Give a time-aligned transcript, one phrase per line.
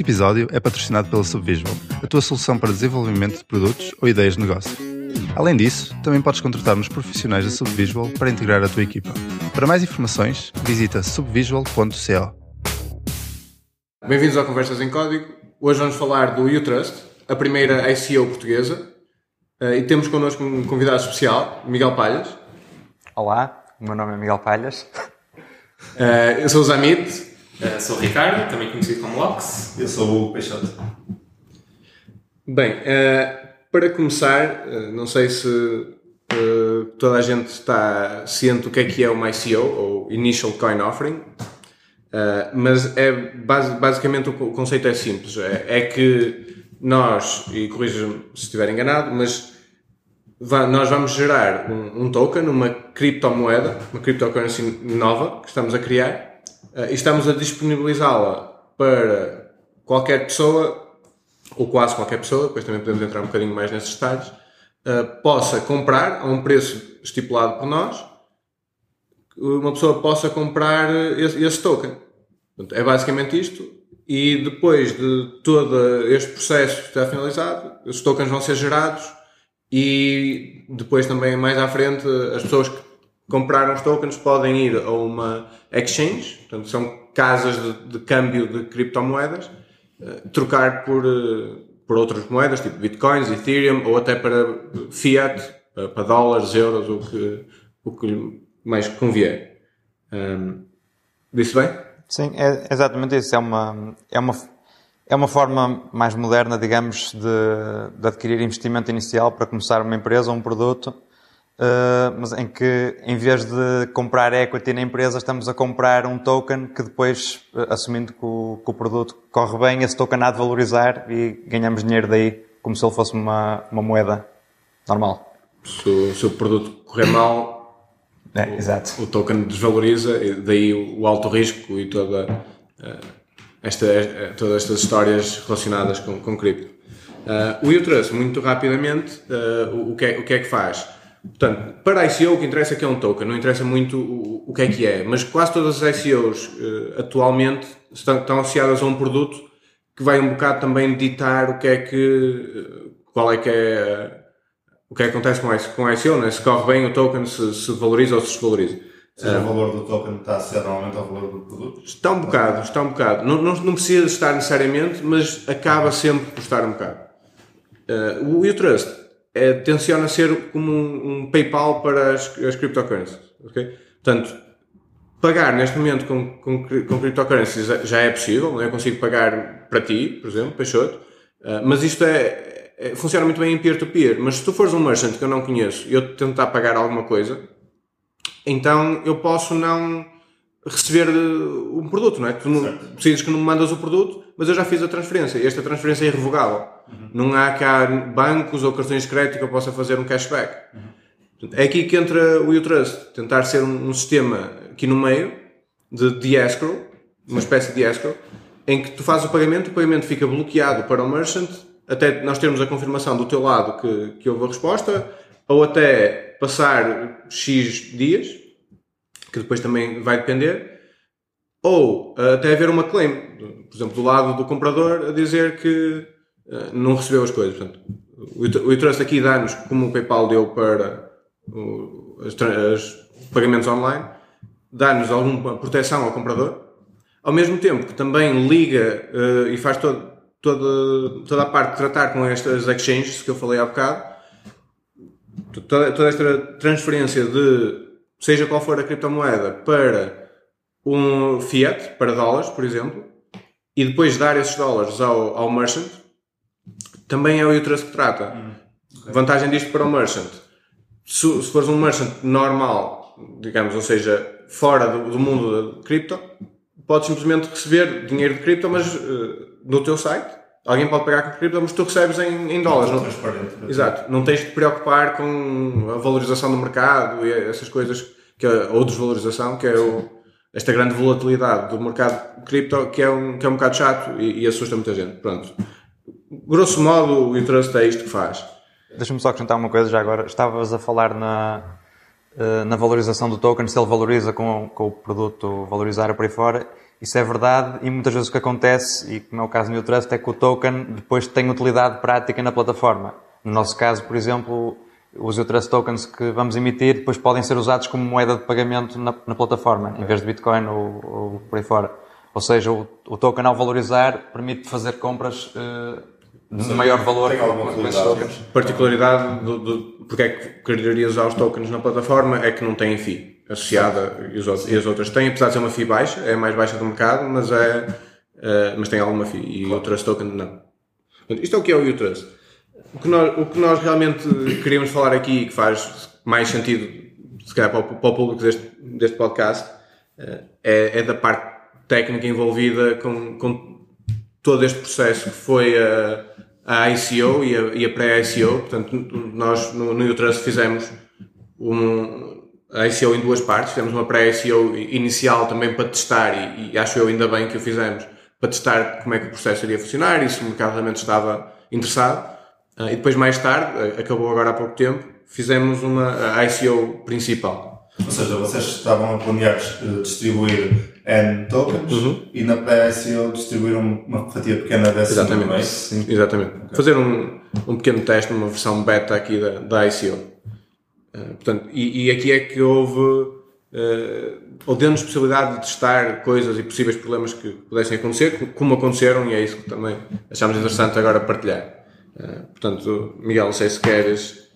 [0.00, 4.34] Este episódio é patrocinado pela Subvisual, a tua solução para desenvolvimento de produtos ou ideias
[4.34, 4.74] de negócio.
[5.36, 9.12] Além disso, também podes contratar nos profissionais da Subvisual para integrar a tua equipa.
[9.52, 12.34] Para mais informações, visita subvisual.co.
[14.08, 15.34] Bem-vindos ao Conversas em Código.
[15.60, 16.94] Hoje vamos falar do UTrust,
[17.28, 18.88] a primeira ICO portuguesa.
[19.60, 22.26] Uh, e temos connosco um convidado especial, Miguel Palhas.
[23.14, 24.86] Olá, o meu nome é Miguel Palhas.
[25.94, 27.29] Uh, eu sou o Zamit.
[27.60, 29.76] Uh, sou o Ricardo, também conhecido como Lox.
[29.78, 30.68] Eu sou o Peixoto.
[32.46, 32.76] Bem,
[33.70, 35.86] para começar, não sei se
[36.98, 40.80] toda a gente está ciente do que é que é uma ICO, ou Initial Coin
[40.80, 41.20] Offering.
[42.54, 45.36] mas é basicamente o conceito é simples.
[45.36, 49.52] É, é que nós, e corrija-me se estiver enganado, mas
[50.40, 56.14] nós vamos gerar um, um, token, uma criptomoeda, uma cryptocurrency nova que estamos a criar
[56.14, 56.29] uh,
[56.74, 59.52] e estamos a disponibilizá-la para
[59.84, 60.88] qualquer pessoa,
[61.56, 65.60] ou quase qualquer pessoa, depois também podemos entrar um bocadinho mais nesses detalhes, uh, possa
[65.60, 68.04] comprar a um preço estipulado por nós,
[69.36, 71.96] uma pessoa possa comprar esse, esse token.
[72.56, 73.80] Portanto, é basicamente isto.
[74.06, 79.10] E depois de todo este processo estar finalizado, os tokens vão ser gerados
[79.70, 82.89] e depois também mais à frente as pessoas que
[83.30, 88.64] compraram os tokens podem ir a uma exchange, portanto são casas de, de câmbio de
[88.64, 89.46] criptomoedas,
[90.00, 91.56] uh, trocar por, uh,
[91.86, 94.46] por outras moedas, tipo bitcoins, ethereum ou até para
[94.90, 95.40] fiat,
[95.76, 97.46] uh, para dólares, euros, o que,
[97.84, 99.60] o que mais convier.
[100.12, 100.66] Um,
[101.32, 101.70] disse bem?
[102.08, 103.34] Sim, é exatamente isso.
[103.34, 104.34] É uma, é uma,
[105.06, 110.30] é uma forma mais moderna, digamos, de, de adquirir investimento inicial para começar uma empresa
[110.30, 110.92] ou um produto,
[111.58, 116.18] uh, mas em que, em vez de comprar equity na empresa, estamos a comprar um
[116.18, 120.30] token que depois, uh, assumindo que o, que o, produto corre bem, esse token há
[120.30, 124.26] de valorizar e ganhamos dinheiro daí, como se ele fosse uma, uma moeda
[124.88, 125.34] normal.
[125.64, 127.60] Se, se o produto correr mal,
[128.34, 128.58] é,
[129.00, 132.24] o, o token desvaloriza, daí o alto risco e toda,
[132.80, 133.06] uh,
[133.62, 136.80] esta, uh, todas estas histórias relacionadas com, com cripto.
[137.62, 139.20] O U-Trust, muito rapidamente,
[139.74, 140.88] o, o, que é, o que é que faz?
[141.22, 143.98] Portanto, para a ICO o que interessa é que é um token, não interessa muito
[143.98, 146.50] o, o que é que é, mas quase todas as ICOs
[146.96, 149.38] atualmente estão, estão associadas a um produto
[149.96, 154.20] que vai um bocado também ditar o que é que, qual é que é
[154.90, 156.30] o que, é que acontece com, esse, com a ICO, né?
[156.32, 158.74] se corre bem o token, se, se valoriza ou se desvaloriza.
[158.74, 158.80] Ou
[159.14, 161.82] seja, o valor do token está associado normalmente ao valor do produto?
[161.84, 163.24] Está um bocado, está um bocado.
[163.24, 166.98] Não, não, não precisa estar necessariamente, mas acaba sempre por estar um bocado.
[167.88, 168.88] Uh, o U-Trust
[169.34, 173.18] é, tenciona ser como um, um PayPal para as, as cryptocurrencies.
[173.44, 173.76] Okay?
[174.02, 174.34] Portanto,
[175.20, 180.18] pagar neste momento com, com, com cryptocurrencies já é possível, eu consigo pagar para ti,
[180.20, 180.96] por exemplo, Peixoto,
[181.42, 184.72] uh, mas isto é, é, funciona muito bem em peer-to-peer, -peer, mas se tu fores
[184.74, 187.40] um merchant que eu não conheço e eu tentar pagar alguma coisa,
[188.46, 190.04] então eu posso não
[190.66, 192.32] receber um produto, não é?
[192.32, 195.36] Tu não, decides que não me mandas o produto, mas eu já fiz a transferência
[195.36, 196.66] e esta transferência é irrevogável.
[196.90, 197.10] Uhum.
[197.12, 200.56] Não há cá bancos ou cartões de crédito que eu possa fazer um cashback.
[200.72, 201.50] Uhum.
[201.52, 205.34] É aqui que entra o U-Trust, tentar ser um, sistema aqui no meio
[205.92, 206.74] de, de escrow,
[207.28, 208.16] uma espécie de escrow,
[208.66, 211.50] em que tu fazes o pagamento, o pagamento fica bloqueado para o merchant
[211.86, 215.06] até nós termos a confirmação do teu lado que, que houve a resposta,
[215.46, 218.28] ou até passar X dias,
[219.30, 220.79] que depois também vai depender,
[221.62, 223.14] ou até haver uma claim,
[223.70, 226.06] por exemplo, do lado do comprador, a dizer que
[226.46, 227.56] uh, não recebeu as coisas.
[227.56, 227.80] Portanto,
[228.64, 231.10] o e-trust aqui dá-nos, como o PayPal deu para
[231.52, 234.04] o, as, as pagamentos online,
[234.72, 236.60] dá-nos alguma proteção ao comprador,
[237.22, 240.10] ao mesmo tempo que também liga uh, e faz todo,
[240.40, 244.02] toda, toda a parte de tratar com estas exchanges que eu falei há bocado,
[245.68, 250.29] toda, toda esta transferência de seja qual for a criptomoeda para
[250.84, 253.04] um fiat, para dólares, por exemplo,
[253.76, 255.86] e depois dar esses dólares ao, ao merchant,
[257.08, 258.34] também é o Utrust que trata.
[258.34, 259.00] Uhum.
[259.00, 259.12] Okay.
[259.12, 260.30] Vantagem disto para o merchant.
[261.04, 266.18] Se, se fores um merchant normal, digamos, ou seja, fora do, do mundo de cripto,
[266.86, 270.38] podes simplesmente receber dinheiro de cripto, mas uh, no teu site.
[270.66, 272.92] Alguém pode pagar com cripto, mas tu recebes em, em dólares.
[272.92, 273.54] Não, transparente.
[273.66, 274.12] Exato.
[274.12, 278.06] Não tens de te preocupar com a valorização do mercado e essas coisas,
[278.38, 280.19] que ou desvalorização, que é o,
[280.52, 284.42] esta grande volatilidade do mercado cripto, que é um, que é um bocado chato e,
[284.42, 285.16] e assusta muita gente.
[285.18, 285.54] Pronto.
[286.46, 288.44] Grosso modo, o interesse é isto que faz.
[288.96, 290.26] Deixa-me só acrescentar uma coisa já agora.
[290.26, 291.78] Estavas a falar na,
[292.36, 296.28] eh, na valorização do token, se ele valoriza com, com o produto valorizar por aí
[296.28, 296.66] fora.
[297.00, 299.82] Isso é verdade e muitas vezes o que acontece, e como é o caso do
[299.82, 303.14] Trust, é que o token depois tem utilidade prática na plataforma.
[303.42, 304.76] No nosso caso, por exemplo,
[305.16, 309.14] os Trust tokens que vamos emitir depois podem ser usados como moeda de pagamento na,
[309.26, 311.90] na plataforma, em vez de Bitcoin ou, ou, por aí fora.
[312.32, 316.00] Ou seja, o, o token ao valorizar permite fazer compras uh,
[316.50, 318.08] de maior valor tem alguma com esses utilidade.
[318.08, 318.38] tokens.
[318.52, 322.74] Particularidade do, do porque é que quereria usar os tokens na plataforma é que não
[322.74, 325.84] tem FII associada e, os outros, e as outras têm, apesar de ser uma FII
[325.84, 327.86] baixa, é a mais baixa do mercado, mas, é,
[328.40, 330.62] eh, mas tem alguma FII e o Trust Token não.
[331.28, 332.26] Isto é o que é o U-Trust.
[332.92, 334.28] O que, nós, o que nós realmente
[334.62, 336.88] queríamos falar aqui, que faz mais sentido,
[337.46, 339.70] se calhar, para o, para o público deste, deste podcast,
[340.18, 343.86] eh, é, é da parte técnica envolvida com, com
[344.42, 346.24] todo este processo que foi a,
[346.64, 348.60] a ICO e a, e a pré-ICO.
[348.60, 348.96] Portanto,
[349.32, 350.90] nós no, no U-Trust fizemos
[351.58, 353.72] um, a ICO em duas partes.
[353.72, 357.60] Fizemos uma pré-ICO inicial também para testar, e, e acho eu ainda bem que o
[357.60, 358.06] fizemos,
[358.38, 361.52] para testar como é que o processo iria funcionar e se o mercado realmente estava
[361.70, 362.39] interessado.
[362.82, 367.88] Ah, e depois, mais tarde, ah, acabou agora há pouco tempo, fizemos uma ICO principal.
[368.02, 370.70] Ou seja, vocês estavam a planear eh, distribuir
[371.04, 371.92] N tokens
[372.32, 375.48] e na pré-ICO distribuíram uma fatia pequena dessas Exatamente.
[375.48, 375.62] também.
[375.62, 376.52] Sim, exatamente.
[376.72, 380.16] Fazer um, um pequeno teste, uma versão beta aqui da, da ICO.
[381.14, 386.58] Uh, portanto, e, e aqui é que houve, uh, ou deu-nos possibilidade de testar coisas
[386.58, 389.96] e possíveis problemas que pudessem acontecer, co- como aconteceram, e é isso que também
[390.30, 391.79] achámos interessante agora partilhar.
[392.22, 394.50] Uh, portanto, Miguel, não sei se queres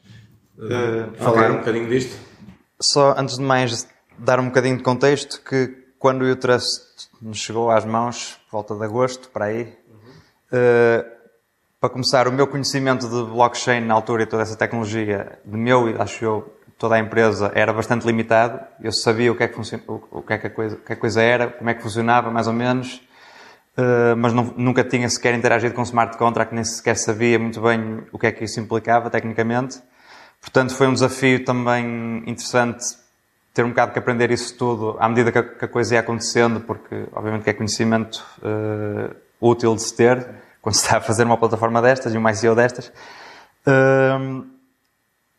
[0.59, 2.17] uh, falar um bocadinho disto.
[2.81, 3.89] Só antes de mais
[4.19, 8.75] dar um bocadinho de contexto que quando o U-Trust nos chegou às mãos, por volta
[8.75, 9.75] de agosto, para aí,
[10.53, 11.05] eh,
[11.81, 15.89] para começar, o meu conhecimento de blockchain na altura e toda essa tecnologia, de meu
[15.89, 18.61] e acho eu, toda a empresa, era bastante limitado.
[18.83, 19.81] Eu sabia o que é que, funcion...
[19.89, 21.71] o o que, é que, a, coisa, o que é que a coisa era, como
[21.71, 23.01] é que funcionava, mais ou menos,
[23.77, 28.03] eh, mas não- nunca tinha sequer interagido com smart contract, nem sequer sabia muito bem
[28.13, 29.81] o que é que isso implicava tecnicamente.
[30.41, 32.85] Portanto, foi um desafio também interessante
[33.53, 36.01] ter um bocado que aprender isso tudo à medida que a, que a coisa ia
[36.01, 40.27] acontecendo, porque obviamente que é conhecimento eh, útil de se ter
[40.61, 42.93] quando se está a fazer uma plataforma destas e uma ICO destas.
[43.67, 44.43] Ahm,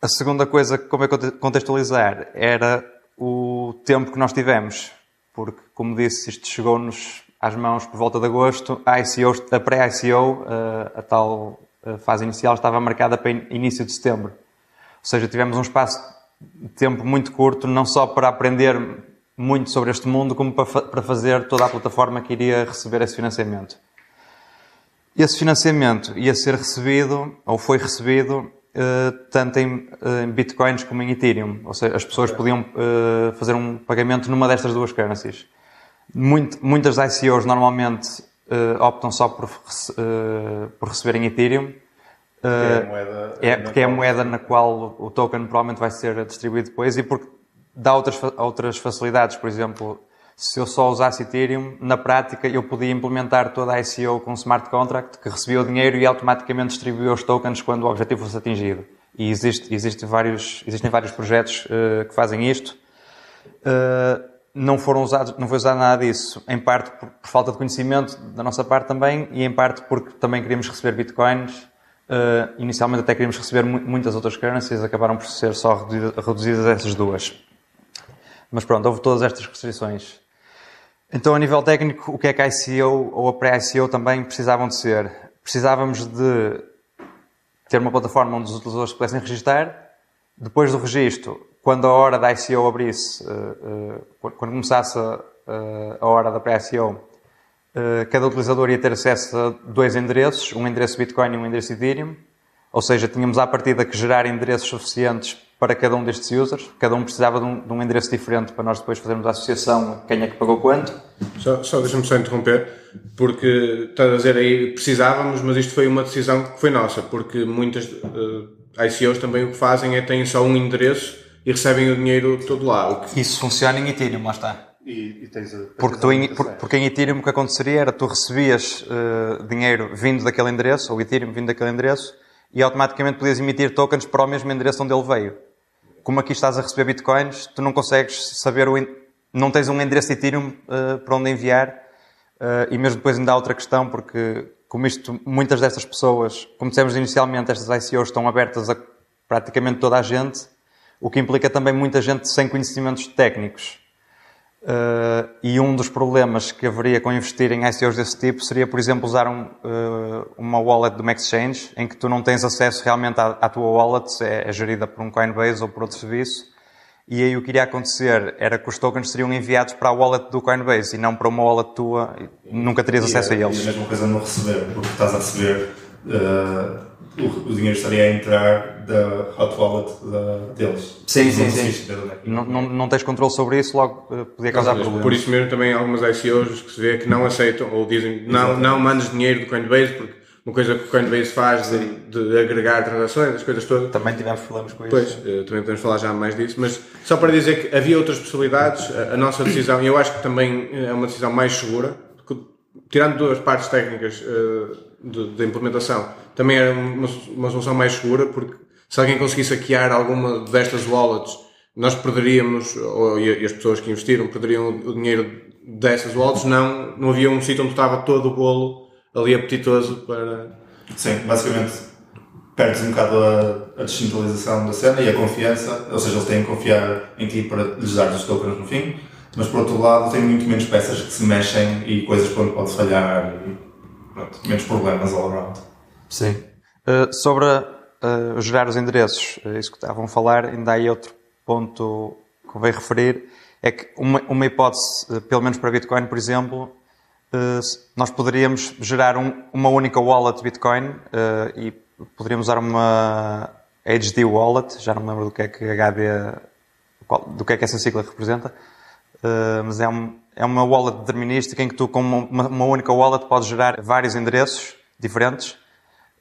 [0.00, 2.84] a segunda coisa convém conte- contextualizar era
[3.18, 4.92] o tempo que nós tivemos,
[5.34, 8.80] porque, como disse, isto chegou-nos às mãos por volta de agosto.
[8.84, 13.84] A, ICO, a pré-ICO, eh, a tal eh, fase inicial, estava marcada para in- início
[13.84, 14.30] de setembro.
[14.32, 15.98] Ou seja, tivemos um espaço
[16.40, 18.76] de tempo muito curto, não só para aprender
[19.36, 23.02] muito sobre este mundo, como para, fa- para fazer toda a plataforma que iria receber
[23.02, 23.76] esse financiamento.
[25.16, 29.88] Esse financiamento ia ser recebido, ou foi recebido, eh, tanto em,
[30.34, 31.60] bitcoins como em Ethereum.
[31.64, 32.64] Ou seja, as pessoas podiam
[33.38, 35.46] fazer um pagamento numa destas duas currencies.
[36.18, 39.50] Muito- muitas ICOs normalmente eh, optam só por,
[39.98, 41.74] eh, por receber em Ethereum.
[42.42, 43.50] É.
[43.50, 47.02] É, porque é a moeda na qual o token provavelmente vai ser distribuído depois e
[47.02, 47.26] porque
[47.74, 49.36] dá outras, outras facilidades.
[49.36, 50.00] Por exemplo,
[50.34, 54.34] se eu só usasse Ethereum, na prática eu podia implementar toda a ICO com um
[54.34, 58.36] smart contract que recebia o dinheiro e automaticamente distribuía os tokens quando o objetivo fosse
[58.38, 58.86] atingido.
[59.18, 62.76] E existe, existe vários, existem vários projetos eh, que fazem isto.
[63.64, 67.58] Uh, não foram usados, não foi usado nada disso, em parte por, por falta de
[67.58, 71.68] conhecimento da nossa parte também e em parte porque também queríamos receber bitcoins.
[72.08, 76.66] Uh, inicialmente até queríamos receber mu- muitas outras currencies, acabaram por ser só reduzidas, reduzidas
[76.66, 77.34] essas duas.
[78.50, 80.20] Mas pronto, houve todas estas restrições.
[81.12, 84.68] Então, a nível técnico, o que é que a ICO ou a pré-ICO também precisavam
[84.68, 85.12] de ser?
[85.42, 86.60] Precisávamos de
[87.68, 89.90] ter uma plataforma onde os utilizadores se pudessem registrar.
[90.36, 95.18] Depois do registro, quando a hora da ICO abrisse, eh, eh, quando começasse a,
[95.48, 96.96] eh, a hora da pré-ICO,
[98.08, 102.14] cada utilizador ia ter acesso a dois endereços, um endereço Bitcoin e um endereço Ethereum.
[102.72, 106.70] Ou seja, tínhamos à partida que gerar endereços suficientes para cada um destes users.
[106.78, 110.04] Cada um precisava de um, de um endereço diferente para nós depois fazermos a associação
[110.06, 110.92] quem é que pagou quanto.
[111.40, 112.68] Só, só deixa-me só interromper,
[113.16, 117.44] porque estás a dizer aí precisávamos, mas isto foi uma decisão que foi nossa, porque
[117.44, 121.96] muitas eh, ICOs também o que fazem é têm só um endereço e recebem o
[121.96, 123.00] dinheiro todo lá.
[123.06, 124.62] Que, Isso funciona em Ethereum, lá está.
[124.84, 127.92] E, e tens a, Porque, tu em, por- porque em Ethereum o que aconteceria era
[127.92, 132.14] tu recebias eh, dinheiro vindo daquele endereço, ou Ethereum vindo daquele endereço,
[132.52, 135.36] e automaticamente podias emitir tokens para o mesmo endereço onde ele veio.
[136.02, 138.76] Como aqui estás a receber bitcoins, tu não consegues saber o.
[138.78, 138.86] en-
[139.32, 141.68] Não tens um endereço de Ethereum eh, para onde enviar,
[142.40, 146.70] eh, e mesmo depois ainda há outra questão, porque como isto, muitas destas pessoas, como
[146.70, 148.76] dissemos inicialmente, estas ICOs estão abertas a
[149.28, 150.46] praticamente toda a gente.
[151.00, 153.78] O que implica também muita gente sem conhecimentos técnicos.
[154.66, 158.80] Uh, e um dos problemas que haveria com investir em ICOs desse tipo seria, por
[158.80, 162.82] exemplo, usar um, uh, uma wallet de uma exchange em que tu não tens acesso
[162.82, 166.46] realmente à, à tua wallet, é, é, gerida por um Coinbase ou por outro serviço.
[167.06, 170.32] E aí o que iria acontecer era que os tokens seriam enviados para a wallet
[170.32, 173.58] do Coinbase e não para uma wallet tua, nunca terias acesso é, a eles.
[173.58, 175.70] E a mesma coisa no receber, porque estás a receber
[176.06, 176.86] uh,
[177.18, 180.96] o, o, dinheiro estaria a entrar da hot wallet da, deles.
[181.06, 181.92] Sim, sim, sim.
[182.24, 185.02] Não, não, não tens controle sobre isso, logo uh, podia causar mas, problemas.
[185.02, 188.56] Por isso mesmo também algumas ICOs que se vê que não aceitam ou dizem não,
[188.58, 192.84] não mandes dinheiro do Coinbase porque uma coisa que o Coinbase faz de, de, agregar
[192.84, 193.90] transações, as coisas todas.
[193.90, 194.90] Também tivemos problemas com isso.
[194.90, 198.20] Pois, uh, também podemos falar já mais disso, mas só para dizer que havia outras
[198.20, 201.96] possibilidades, a, a nossa decisão, e eu acho que também é uma decisão mais segura,
[202.24, 202.40] porque,
[202.88, 204.76] tirando duas partes técnicas uh,
[205.36, 208.54] da implementação, também era uma, uma solução mais segura, porque
[208.88, 211.38] se alguém conseguisse hackear alguma destas wallets,
[211.74, 217.10] nós perderíamos, ou, e as pessoas que investiram perderiam o dinheiro dessas wallets, não, não
[217.10, 220.58] havia um sítio onde estava todo o bolo ali apetitoso para.
[220.96, 221.96] Sim, basicamente
[222.56, 226.42] perdes um bocado a, a descentralização da cena e a confiança, ou seja, eles têm
[226.42, 228.96] que confiar em ti para lhes dar os tokens no fim,
[229.36, 232.54] mas por outro lado tem muito menos peças que se mexem e coisas por onde
[232.54, 233.65] pode falhar e
[234.16, 235.60] pronto, menos problemas all around.
[236.08, 236.42] Sim.
[236.86, 240.88] Uh, sobre uh, gerar os endereços, uh, isso que estavam a falar, ainda há aí
[240.88, 243.28] outro ponto que convém referir,
[243.62, 246.72] é que uma, uma hipótese, pelo menos para Bitcoin, por exemplo,
[247.96, 250.94] nós poderíamos gerar um, uma única wallet Bitcoin
[251.56, 251.72] e
[252.16, 253.50] poderíamos usar uma
[253.84, 256.04] HD wallet, já não me lembro do que é que HD,
[257.36, 258.54] do que é que essa sigla representa,
[259.64, 263.26] mas é, um, é uma wallet determinística em que tu com uma, uma única wallet
[263.26, 265.56] podes gerar vários endereços diferentes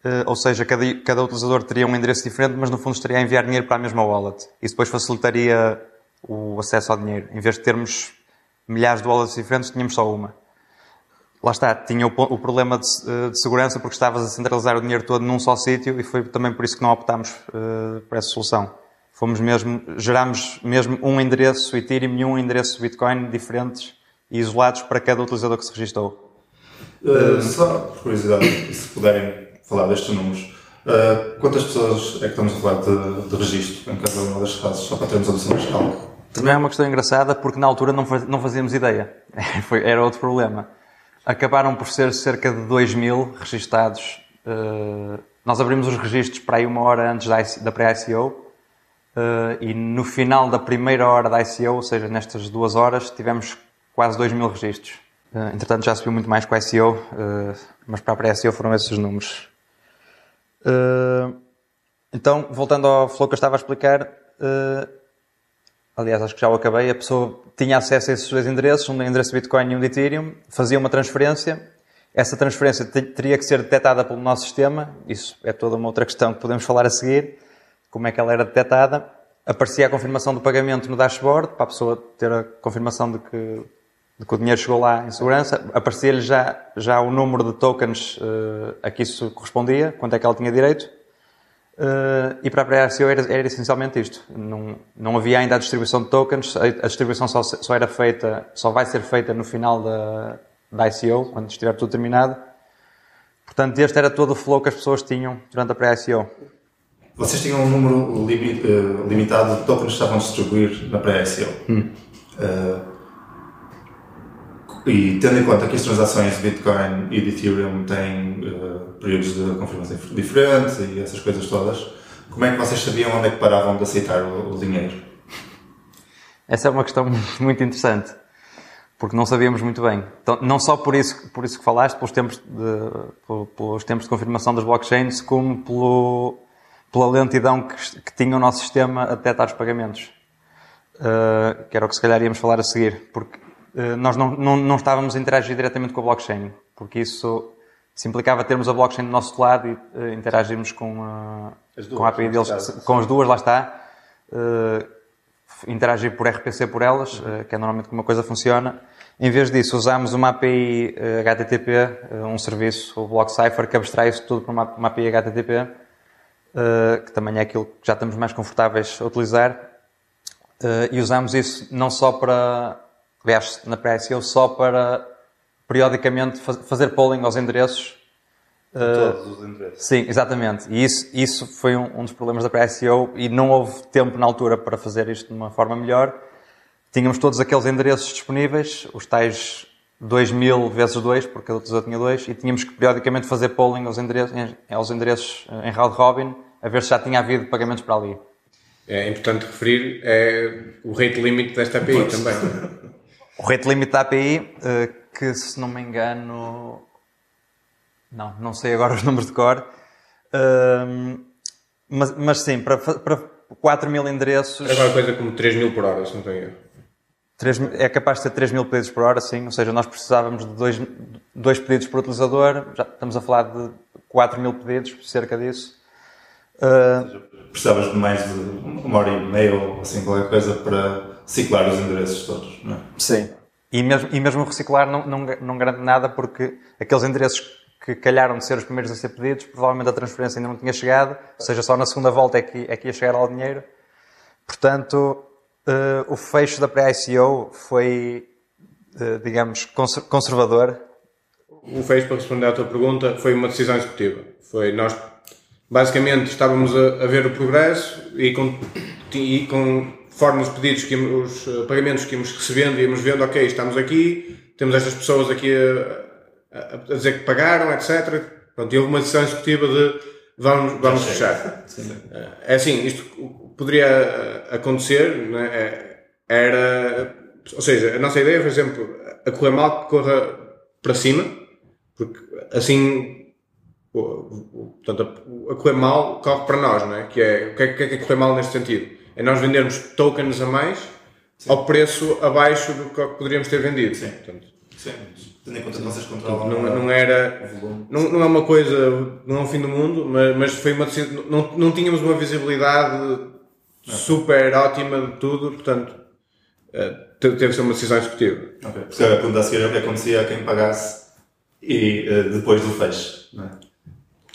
[0.05, 3.21] Uh, ou seja, cada, cada utilizador teria um endereço diferente, mas no fundo estaria a
[3.21, 4.47] enviar dinheiro para a mesma wallet.
[4.61, 5.81] Isso depois facilitaria
[6.21, 7.27] o acesso ao dinheiro.
[7.31, 8.13] Em vez de termos
[8.67, 10.35] milhares de wallets diferentes, tínhamos só uma.
[11.41, 14.81] Lá está, tinha o, o problema de, uh, de, segurança porque estavas a centralizar o
[14.81, 18.15] dinheiro todo num só sítio e foi também por isso que não optámos uh, por
[18.15, 18.71] essa solução.
[19.15, 23.93] Fomos mesmo, gerámos mesmo um endereço Ethereum e um endereço Bitcoin diferentes
[24.29, 26.43] e isolados para cada utilizador que se registrou.
[27.41, 30.53] só por curiosidade, se puderem falar destes números.
[30.85, 34.55] Uh, quantas pessoas é que estamos a falar de, de registro em cada uma das
[34.55, 35.97] fases, só para termos a noção da escala?
[36.33, 39.15] Também é uma questão engraçada porque na altura não, faz, não fazíamos ideia.
[39.81, 40.67] Era outro problema.
[41.25, 44.19] Acabaram por ser cerca de 2 mil registados.
[44.45, 48.44] Uh, nós abrimos os registros para aí uma hora antes da, da pré-ICO
[49.15, 53.57] uh, e no final da primeira hora da ICO, ou seja, nestas duas horas, tivemos
[53.93, 54.93] quase 2 mil registros.
[55.33, 56.97] Uh, entretanto, já subiu muito mais com a ICO,
[57.87, 59.49] mas para a pré-ICO foram esses os números.
[60.65, 61.39] Uh,
[62.11, 64.89] então, voltando ao flow que eu estava a explicar, uh,
[65.95, 69.01] aliás, acho que já o acabei, a pessoa tinha acesso a esses dois endereços, um
[69.03, 71.71] endereço de Bitcoin e um de Ethereum, fazia uma transferência,
[72.13, 76.33] essa transferência teria que ser detectada pelo nosso sistema, isso é toda uma outra questão
[76.33, 77.37] que podemos falar a seguir,
[77.95, 79.09] como é que ela era detectada,
[79.45, 83.63] aparecia a confirmação do pagamento no dashboard, para a pessoa ter a confirmação de que
[84.19, 88.17] de que o dinheiro chegou lá em segurança, aparecia-lhe já, já o número de tokens
[88.17, 90.83] uh, a que isso correspondia, quanto é que ela tinha direito,
[91.77, 94.23] uh, e para a pré-ICO era, era, essencialmente isto.
[94.29, 98.45] Não, não havia ainda a distribuição de tokens, a, a distribuição só, só, era feita,
[98.53, 102.37] só vai ser feita no final da, da ICO, quando estiver tudo terminado.
[103.45, 106.25] Portanto, este era todo o flow que as pessoas tinham durante a pré-ICO.
[107.15, 111.51] Vocês tinham um número uh, limitado de tokens que estavam a distribuir na pré-ICO.
[111.69, 111.91] Hum.
[114.85, 119.33] E tendo em conta que as transações de Bitcoin e de Ethereum têm uh, períodos
[119.33, 121.87] de confirmação diferentes e essas coisas todas,
[122.29, 124.93] como é que vocês sabiam onde é que paravam de aceitar o, o dinheiro?
[126.47, 128.13] Essa é uma questão muito interessante,
[128.99, 130.03] porque não sabíamos muito bem.
[130.21, 134.09] Então, não só por isso, por isso que falaste, pelos tempos de, pelos tempos de
[134.09, 136.44] confirmação das blockchains, como pelo,
[136.95, 140.13] pela lentidão que, que tinha o nosso sistema a detectar os pagamentos.
[140.95, 143.37] Uh, que era o que se calhar íamos falar a seguir, porque
[143.75, 147.51] eh, nós não, não, não estávamos a interagir diretamente com a blockchain, porque isso
[147.93, 152.05] se implicava termos a blockchain do nosso lado e uh, interagirmos com a, duas, com
[152.05, 152.49] a API deles,
[152.85, 153.87] com as duas, lá está,
[154.31, 154.87] uh,
[155.67, 157.41] interagir por RPC por elas, uhum.
[157.41, 158.81] uh, que é normalmente como a coisa funciona.
[159.19, 161.71] Em vez disso, usamos uma API HTTP,
[162.25, 165.67] um serviço, o BlockCypher, que abstrai isso tudo para uma, uma API HTTP,
[167.05, 169.59] que também é aquilo que já estamos mais confortáveis a utilizar.
[170.91, 172.79] e usamos isso não só para
[173.23, 175.05] veste na pré-ICO só para
[175.67, 177.97] periodicamente fazer polling aos endereços
[178.75, 179.85] Todos os endereços.
[179.85, 180.67] Sim, exatamente.
[180.69, 184.25] E isso, isso foi um, um dos problemas da pré-SEO e não houve tempo na
[184.25, 186.13] altura para fazer isto de uma forma melhor.
[186.91, 189.65] Tínhamos todos aqueles endereços disponíveis, os tais
[190.01, 193.97] 2000 vezes 2, porque cada utilizador tinha 2, e tínhamos que periodicamente fazer polling aos
[193.97, 196.35] endereços, em, aos endereços eh, em round robin,
[196.65, 198.17] a ver se já tinha havido pagamentos para ali.
[198.87, 202.33] É importante referir é o rate limit desta API também.
[203.37, 206.81] O rate limit da API, eh, que se não me engano.
[208.11, 209.67] Não, não sei agora os números de cor.
[210.33, 211.17] Ehm,
[211.89, 213.17] mas, mas sim, para, para
[213.61, 214.67] 4 mil endereços.
[214.69, 216.53] Era qualquer coisa como 3 mil por hora, se não tenho erro.
[217.37, 219.45] 3 mil- é capaz de ter 3 mil pedidos por hora, sim.
[219.45, 220.81] Ou seja, nós precisávamos de 2
[221.33, 222.67] dois pedidos por utilizador.
[222.75, 223.71] Já estamos a falar de
[224.07, 225.75] 4 mil pedidos, cerca disso.
[226.61, 227.19] Eh,
[227.51, 228.39] Precisavas de mais de
[228.85, 232.79] uma hora e meia ou assim qualquer coisa para ciclar os endereços todos, não é?
[232.97, 233.29] Sim.
[233.71, 237.41] E mesmo, e mesmo reciclar não, não, não garante nada porque aqueles endereços
[237.83, 240.73] que calharam de ser os primeiros a ser pedidos, provavelmente a transferência ainda não tinha
[240.73, 243.63] chegado, ou seja, só na segunda volta é que, é que ia chegar ao dinheiro.
[244.45, 245.23] Portanto,
[245.67, 248.27] eh, o fecho da pré-ICO foi,
[248.99, 250.79] eh, digamos, conser- conservador.
[251.63, 254.21] O fecho, para responder à tua pergunta, foi uma decisão executiva.
[254.51, 254.95] Foi nós,
[255.69, 258.57] basicamente, estávamos a, a ver o progresso e, com,
[259.13, 263.75] e conforme os pedidos, que os eh, pagamentos que íamos recebendo, íamos vendo, ok, estamos
[263.77, 268.21] aqui, temos estas pessoas aqui a, a- a dizer que pagaram, etc.
[268.55, 269.99] Pronto, e houve uma decisão executiva de
[270.37, 271.65] vamos, vamos fechar.
[272.47, 273.03] É assim, isto
[273.57, 275.95] poderia eh, acontecer, né?
[276.27, 277.15] Era,
[277.53, 278.95] ou seja, a nossa ideia, por exemplo,
[279.25, 280.39] a correr mal que corra
[280.81, 281.23] para cima,
[281.95, 282.19] porque
[282.51, 283.24] assim,
[284.03, 287.03] portanto, a, correr mal corre para nós, não é?
[287.07, 288.95] Que é, o que é, o que é que é correr mal neste sentido?
[289.15, 290.79] É nós vendermos tokens a mais
[291.47, 293.95] ao preço abaixo do que poderíamos ter vendido.
[293.95, 294.09] Sim.
[294.09, 294.47] Portanto,
[294.77, 294.91] Sim,
[295.43, 297.49] tendo em conta que vocês controlam não, não era.
[297.89, 300.85] Não, não é uma coisa, não é o fim do mundo, mas, mas foi uma
[300.85, 301.23] decisão.
[301.29, 303.19] Não, não tínhamos uma visibilidade
[303.83, 305.93] super ótima de tudo, portanto,
[306.73, 308.41] eh, te- teve que ser uma decisão executiva.
[308.65, 308.81] Ok.
[308.89, 311.05] Porque a pergunta a seguir é o que acontecia a quem pagasse
[311.61, 313.49] e eh, depois do fecho, não é?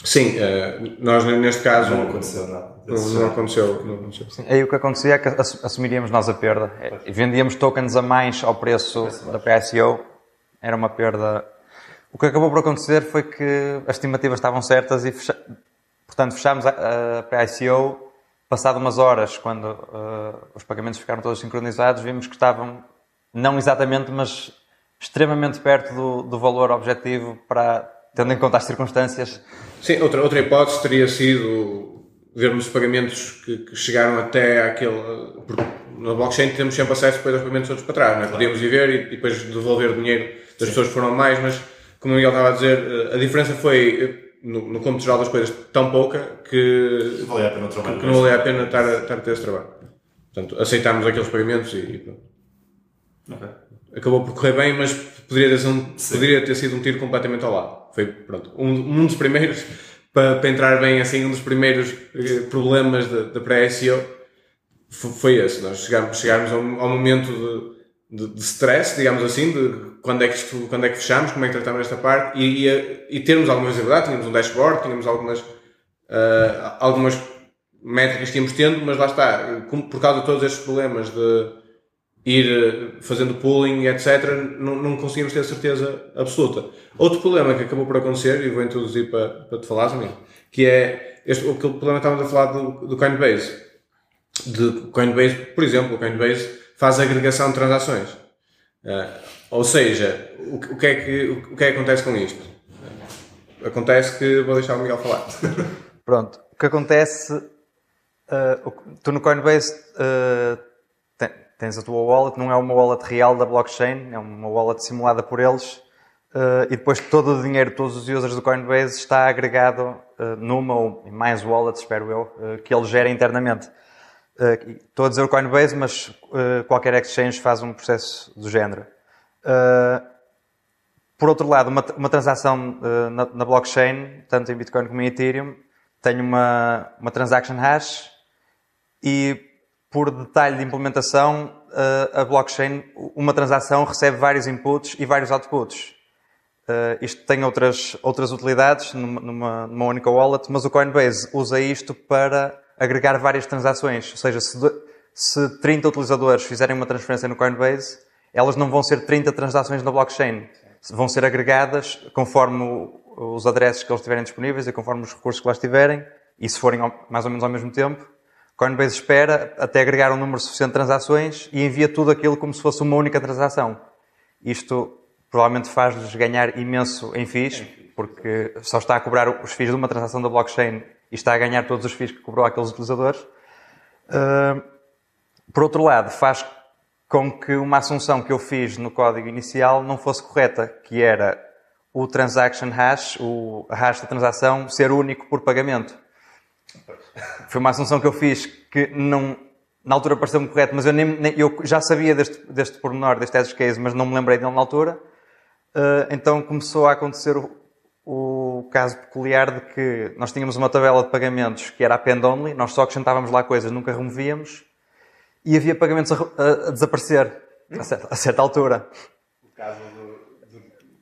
[0.04, 2.74] Sim, eh, nós neste caso Não aconteceu nada.
[2.86, 3.84] não aconteceu.
[3.84, 4.26] Não aconteceu.
[4.48, 6.72] Aí o que acontecia é que ass- assumiríamos nós a perda.
[7.04, 10.00] E vendíamos tokens a mais ao preço da pré-ICO.
[10.62, 11.44] Era uma perda.
[12.12, 15.36] O que acabou por acontecer foi que as estimativas estavam certas e, fecha...
[16.06, 18.08] portanto, fechámos a, pré-ICO.
[18.48, 22.82] Passado umas horas, quando eh, os pagamentos ficaram todos sincronizados, vimos que estavam,
[23.32, 24.50] não exatamente, mas
[24.98, 29.40] extremamente perto do, do valor objetivo para, tendo em conta as circunstâncias,
[29.82, 35.00] Sim, outra, outra hipótese teria sido vermos os pagamentos que, que chegaram até aquele.
[35.46, 35.62] Porque
[35.98, 38.28] na blockchain temos sempre acesso depois aos pagamentos todos para trás, não é?
[38.28, 41.60] Podíamos ir ver e, e depois devolver o dinheiro das pessoas que foram mais, mas
[41.98, 45.28] como o Miguel estava a dizer, eh, a diferença foi, eh, no, no geral das
[45.28, 48.00] coisas, tão pouca que, Valia a pena o trabalho.
[48.00, 49.68] que não valia a pena estar a, estar a ter esse trabalho.
[50.32, 52.20] Portanto, aceitámos aqueles pagamentos e, e pronto.
[53.30, 53.48] Ok.
[53.96, 54.94] Acabou por correr bem, mas
[55.28, 57.79] poderia ter, sido um, poderia ter sido um tiro completamente ao lado.
[57.94, 59.64] Foi, pronto, um, um dos primeiros,
[60.12, 64.02] para, para entrar bem assim, um dos primeiros eh, problemas da, pré-SEO
[64.90, 65.60] foi, esse.
[65.60, 67.76] Nós chegámos, chegámos ao, ao momento
[68.10, 71.32] de, de, de stress, digamos assim, de quando é que, isto, quando é que fechamos,
[71.32, 74.82] como é que tratamos esta parte e, e, e termos alguma visibilidade, tínhamos um dashboard,
[74.82, 75.44] tínhamos algumas,
[76.08, 77.20] ah, algumas
[77.82, 81.52] métricas que íamos tendo, mas lá está, como- por causa de todos estes problemas de
[82.24, 82.46] ir
[82.98, 84.24] eh, fazendo pooling, etc.,
[84.58, 86.64] não, não conseguimos ter certeza absoluta.
[86.98, 90.16] Outro problema que acabou por acontecer, e vou introduzir para, para te falar, amigo,
[90.50, 93.52] que é este, aquele problema que estávamos a falar do, do Coinbase.
[94.46, 98.08] De Coinbase, por exemplo, o Coinbase faz agregação de transações.
[98.86, 99.18] Ah,
[99.50, 102.42] ou seja, o, o que é que, o que é que acontece com isto?
[103.64, 105.26] Acontece que vou deixar o Miguel falar.
[106.04, 107.48] Pronto, o que acontece, uh,
[108.68, 110.58] o- tu no Coinbase uh,
[111.60, 115.22] tens a tua wallet, não é uma wallet real da blockchain, é uma wallet simulada
[115.22, 115.76] por eles,
[116.34, 120.74] uh, e depois todo o dinheiro, todos os users do Coinbase está agregado uh, numa
[120.74, 123.68] ou em mais wallets, espero eu, uh, que ele gera internamente.
[124.38, 126.18] Uh, Estou a dizer o Coinbase, mas
[126.66, 128.86] qualquer exchange faz um processo do género.
[131.18, 132.78] Por outro lado, uma, uma transação
[133.10, 135.54] na, na blockchain, tanto em Bitcoin como em Ethereum,
[136.00, 138.10] tem uma, uma transaction hash
[139.02, 139.49] e,
[139.90, 142.84] por detalhe de implementação, eh, a blockchain,
[143.16, 145.94] uma transação recebe vários inputs e vários outputs.
[146.68, 151.92] Eh, isto tem outras, outras utilidades numa, numa, única wallet, mas o Coinbase usa isto
[151.92, 154.12] para agregar várias transações.
[154.12, 154.56] Ou seja, se,
[155.12, 157.98] se 30 utilizadores fizerem uma transferência no Coinbase,
[158.32, 160.48] elas não vão ser 30 transações na blockchain.
[160.92, 165.48] Vão ser agregadas conforme os aderessos que eles tiverem disponíveis e conforme os recursos que
[165.48, 166.06] lá estiverem,
[166.38, 168.06] e se forem mais ou menos ao mesmo tempo,
[168.60, 172.60] Coinbase espera até agregar um número suficiente de transações e envia tudo aquilo como se
[172.60, 173.80] fosse uma única transação.
[174.44, 174.98] Isto
[175.30, 179.88] provavelmente faz-lhes ganhar imenso em FIIs, porque só está a cobrar os FIIs de uma
[179.88, 183.26] transação da blockchain e está a ganhar todos os FIIs que cobrou àqueles utilizadores.
[185.54, 186.44] Por outro lado, faz
[187.08, 191.42] com que uma assunção que eu fiz no código inicial não fosse correta, que era
[191.94, 195.98] o transaction hash, o hash da transação, ser único por pagamento.
[197.48, 199.36] Foi uma assunção que eu fiz que não,
[199.84, 203.36] na altura pareceu-me correto, mas eu, nem, nem- eu já sabia deste, deste pormenor, deste
[203.36, 204.98] edge case, mas não me lembrei dele na altura.
[205.74, 207.50] Uh, então começou a acontecer o,
[208.04, 212.54] o caso peculiar de que nós tínhamos uma tabela de pagamentos que era append only,
[212.54, 214.64] nós só acrescentávamos lá coisas, nunca removíamos,
[215.44, 217.32] e havia pagamentos a, a- a desaparecer
[217.78, 218.88] a certa, a certa altura.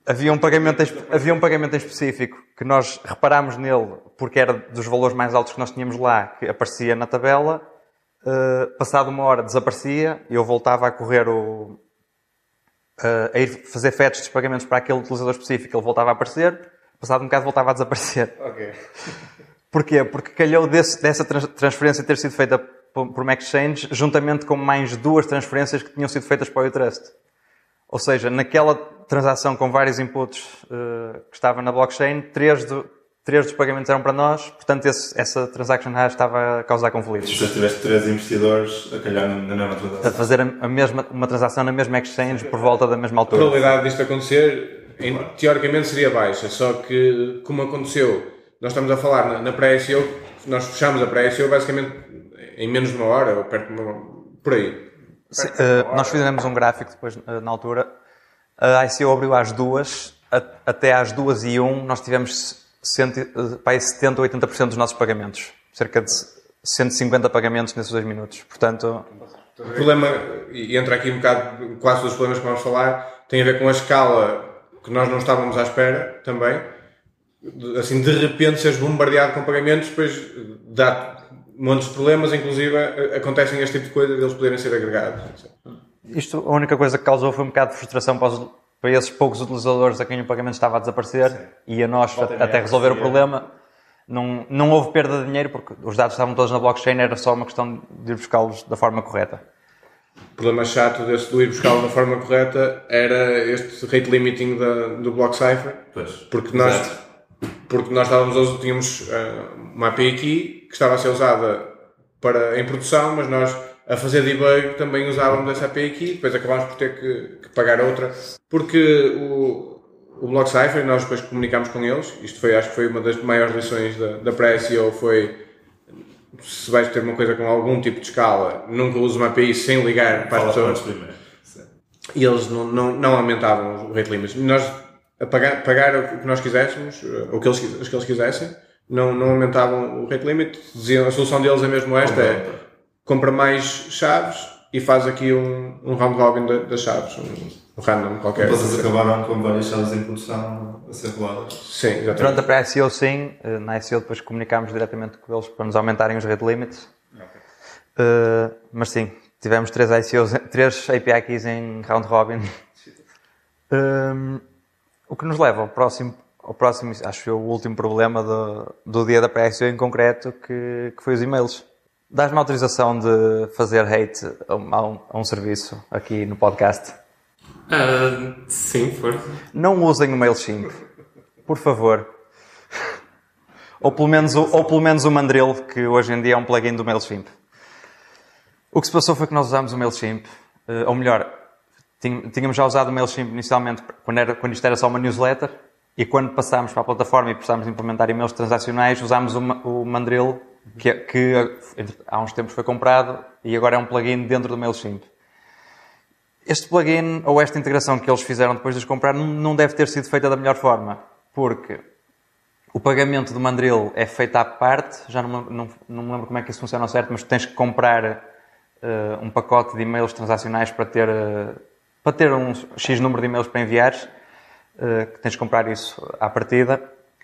[0.09, 4.87] Havia um, pagamento, havia um pagamento em específico que nós reparámos nele porque era dos
[4.87, 7.61] valores mais altos que nós tínhamos lá, que aparecia na tabela.
[8.25, 11.79] Uh, passado uma hora desaparecia e eu voltava a correr o,
[13.01, 16.59] uh, a ir fazer fetch dos pagamentos para aquele utilizador específico, ele voltava a aparecer,
[16.99, 18.35] passado um bocado voltava a desaparecer.
[18.41, 18.73] Ok.
[19.71, 20.03] Porquê?
[20.03, 24.97] Porque calhou desse- dessa trans- transferência ter sido feita por, uma exchange, juntamente com mais
[24.97, 27.03] duas transferências que tinham sido feitas para o Utrust.
[27.87, 28.75] Ou seja, naquela
[29.09, 32.89] transação com vários inputs eh, que estava na blockchain, três, do-
[33.25, 37.37] três dos pagamentos eram para nós, portanto esse- essa transaction hash estava a causar conflitos.
[37.39, 40.13] Se tiveste três investidores a calhar na mesma A transação.
[40.13, 43.43] fazer a, a mesma, uma transação na mesma exchange por volta da mesma A altura.
[43.43, 48.27] probabilidade disto acontecer, em- teoricamente, seria baixa, só que, como aconteceu,
[48.61, 50.03] nós estamos a falar na, na pré-ICO,
[50.47, 51.93] nós fechamos a pré-ICO basicamente
[52.57, 53.95] em menos de uma hora, ou perto de uma.
[54.43, 54.89] por aí.
[55.31, 57.87] Sim, eh, nós fizemos um gráfico depois, eh, na altura.
[58.59, 60.15] A ICO abriu às duas,
[60.67, 64.69] até às duas e um nós tivemos cento, e- eh, pá, aí 70 ou 80%
[64.69, 65.53] dos nossos pagamentos.
[65.73, 66.11] Cerca de
[66.65, 68.43] 150 pagamentos nesses dois minutos.
[68.43, 69.05] Portanto,
[69.59, 70.07] O problema,
[70.53, 73.69] e entra aqui um bocado, quase os problemas que vamos falar, tem a ver com
[73.69, 74.45] a escala
[74.85, 76.61] que nós não estávamos à espera também.
[77.43, 80.21] De- Assim, de repente, seres bombardeado com pagamentos, depois
[80.69, 81.17] dá
[81.57, 85.23] montes de problemas, inclusive a- acontecem este tipo de coisa, deles poderem ser agregados.
[86.15, 89.11] Isto, a única coisa que causou foi um bocado de frustração para, os- para esses
[89.11, 92.89] poucos utilizadores a quem o pagamento estava a desaparecer e a nós Volta até resolver
[92.89, 93.03] o aparecia.
[93.13, 93.53] problema.
[94.07, 97.35] Não, não houve perda de dinheiro porque os dados estavam todos na blockchain, era só
[97.35, 99.43] uma questão de ir buscá-los da forma correta.
[100.33, 104.89] O problema chato desse do ir buscá-lo da forma correta era este rate limiting da,
[104.97, 106.11] do block cipher, Pois.
[106.31, 106.99] porque nós, Exato.
[107.69, 109.43] porque nós estávamos, tínhamos eh,
[109.75, 111.69] uma API key que estava a ser usada
[112.21, 113.55] para, em produção, mas nós
[113.89, 117.81] a fazer debug também usávamos essa API key, depois acabámos por ter que, que pagar
[117.81, 118.13] outra,
[118.49, 119.81] porque o,
[120.21, 123.17] o block cipher, nós depois comunicámos com eles, isto foi, acho que foi uma das
[123.23, 125.47] maiores lições da, da pré-SEO, foi
[126.43, 129.83] se vais ter uma coisa com algum tipo de escala, nunca usa uma API sem
[129.83, 131.19] ligar para as Fala para pessoas
[132.15, 134.35] e eles não, não, não aumentavam o rate limits.
[134.35, 134.63] Nós,
[135.21, 138.49] a pagar, pagar o que nós quiséssemos, eh, o que eles, que eles quisessem,
[138.89, 140.59] não, não aumentavam o rate limit.
[140.75, 142.47] Diziam, a solução deles é mesmo esta, é
[143.09, 147.83] compra mais chaves e faz aqui um, um round robin da- das chaves, um, um
[147.83, 148.49] random qualquer.
[148.49, 151.55] Vocês acabaram com várias chaves em produção a ser roladas.
[151.55, 152.19] Sim, exatamente.
[152.19, 153.35] Durante a pré-ICO, sim.
[153.43, 156.89] Eh, Na ICO, depois comunicámos diretamente com eles para nos aumentarem os rate limits.
[157.99, 162.41] Eh, mas sim, tivemos três ICOs, três API keys em round robin.
[163.71, 164.41] Eh,
[165.11, 169.05] o que nos leva ao próximo, ao próximo acho eu, o último problema do, do
[169.05, 171.67] dia da pré-ICO em concreto, que, que foi os e-mails.
[172.11, 174.75] Dás-me autorização de fazer hate a um,
[175.11, 176.95] a um- serviço aqui no podcast?
[177.71, 179.29] Ah, sim, força.
[179.53, 180.71] Não usem o MailChimp.
[181.47, 182.09] Por favor.
[183.81, 186.45] Ou pelo menos o, ou pelo menos o Mandrill, que hoje em dia é um
[186.45, 187.27] plugin do MailChimp.
[188.73, 190.25] O que se passou foi que nós usámos o MailChimp,
[190.67, 191.31] eh, ou melhor,
[192.01, 195.51] tínhamos já usado o MailChimp inicialmente quando, era, quando isto era só uma newsletter,
[195.97, 199.85] e quando passámos para a plataforma e precisávamos de implementar e-mails transacionais, usámos o, o
[199.85, 200.41] Mandrill,
[200.79, 201.35] que, que
[202.07, 205.03] há uns tempos foi comprado, e agora é um plugin dentro do MailChimp.
[206.47, 209.87] Este plugin ou esta integração que eles fizeram depois de os comprar não- deve ter
[209.89, 210.99] sido feita da melhor forma,
[211.35, 211.79] porque
[212.73, 216.39] o pagamento do Mandrill é feito à parte, já não, não, não me lembro como
[216.39, 218.05] é que isso funciona ao certo, mas tens que comprar
[218.83, 221.55] eh, um pacote de e-mails transacionais para ter, eh,
[222.03, 224.09] para ter um X número de e-mails para enviares,
[224.79, 226.81] que tens que comprar isso à partida,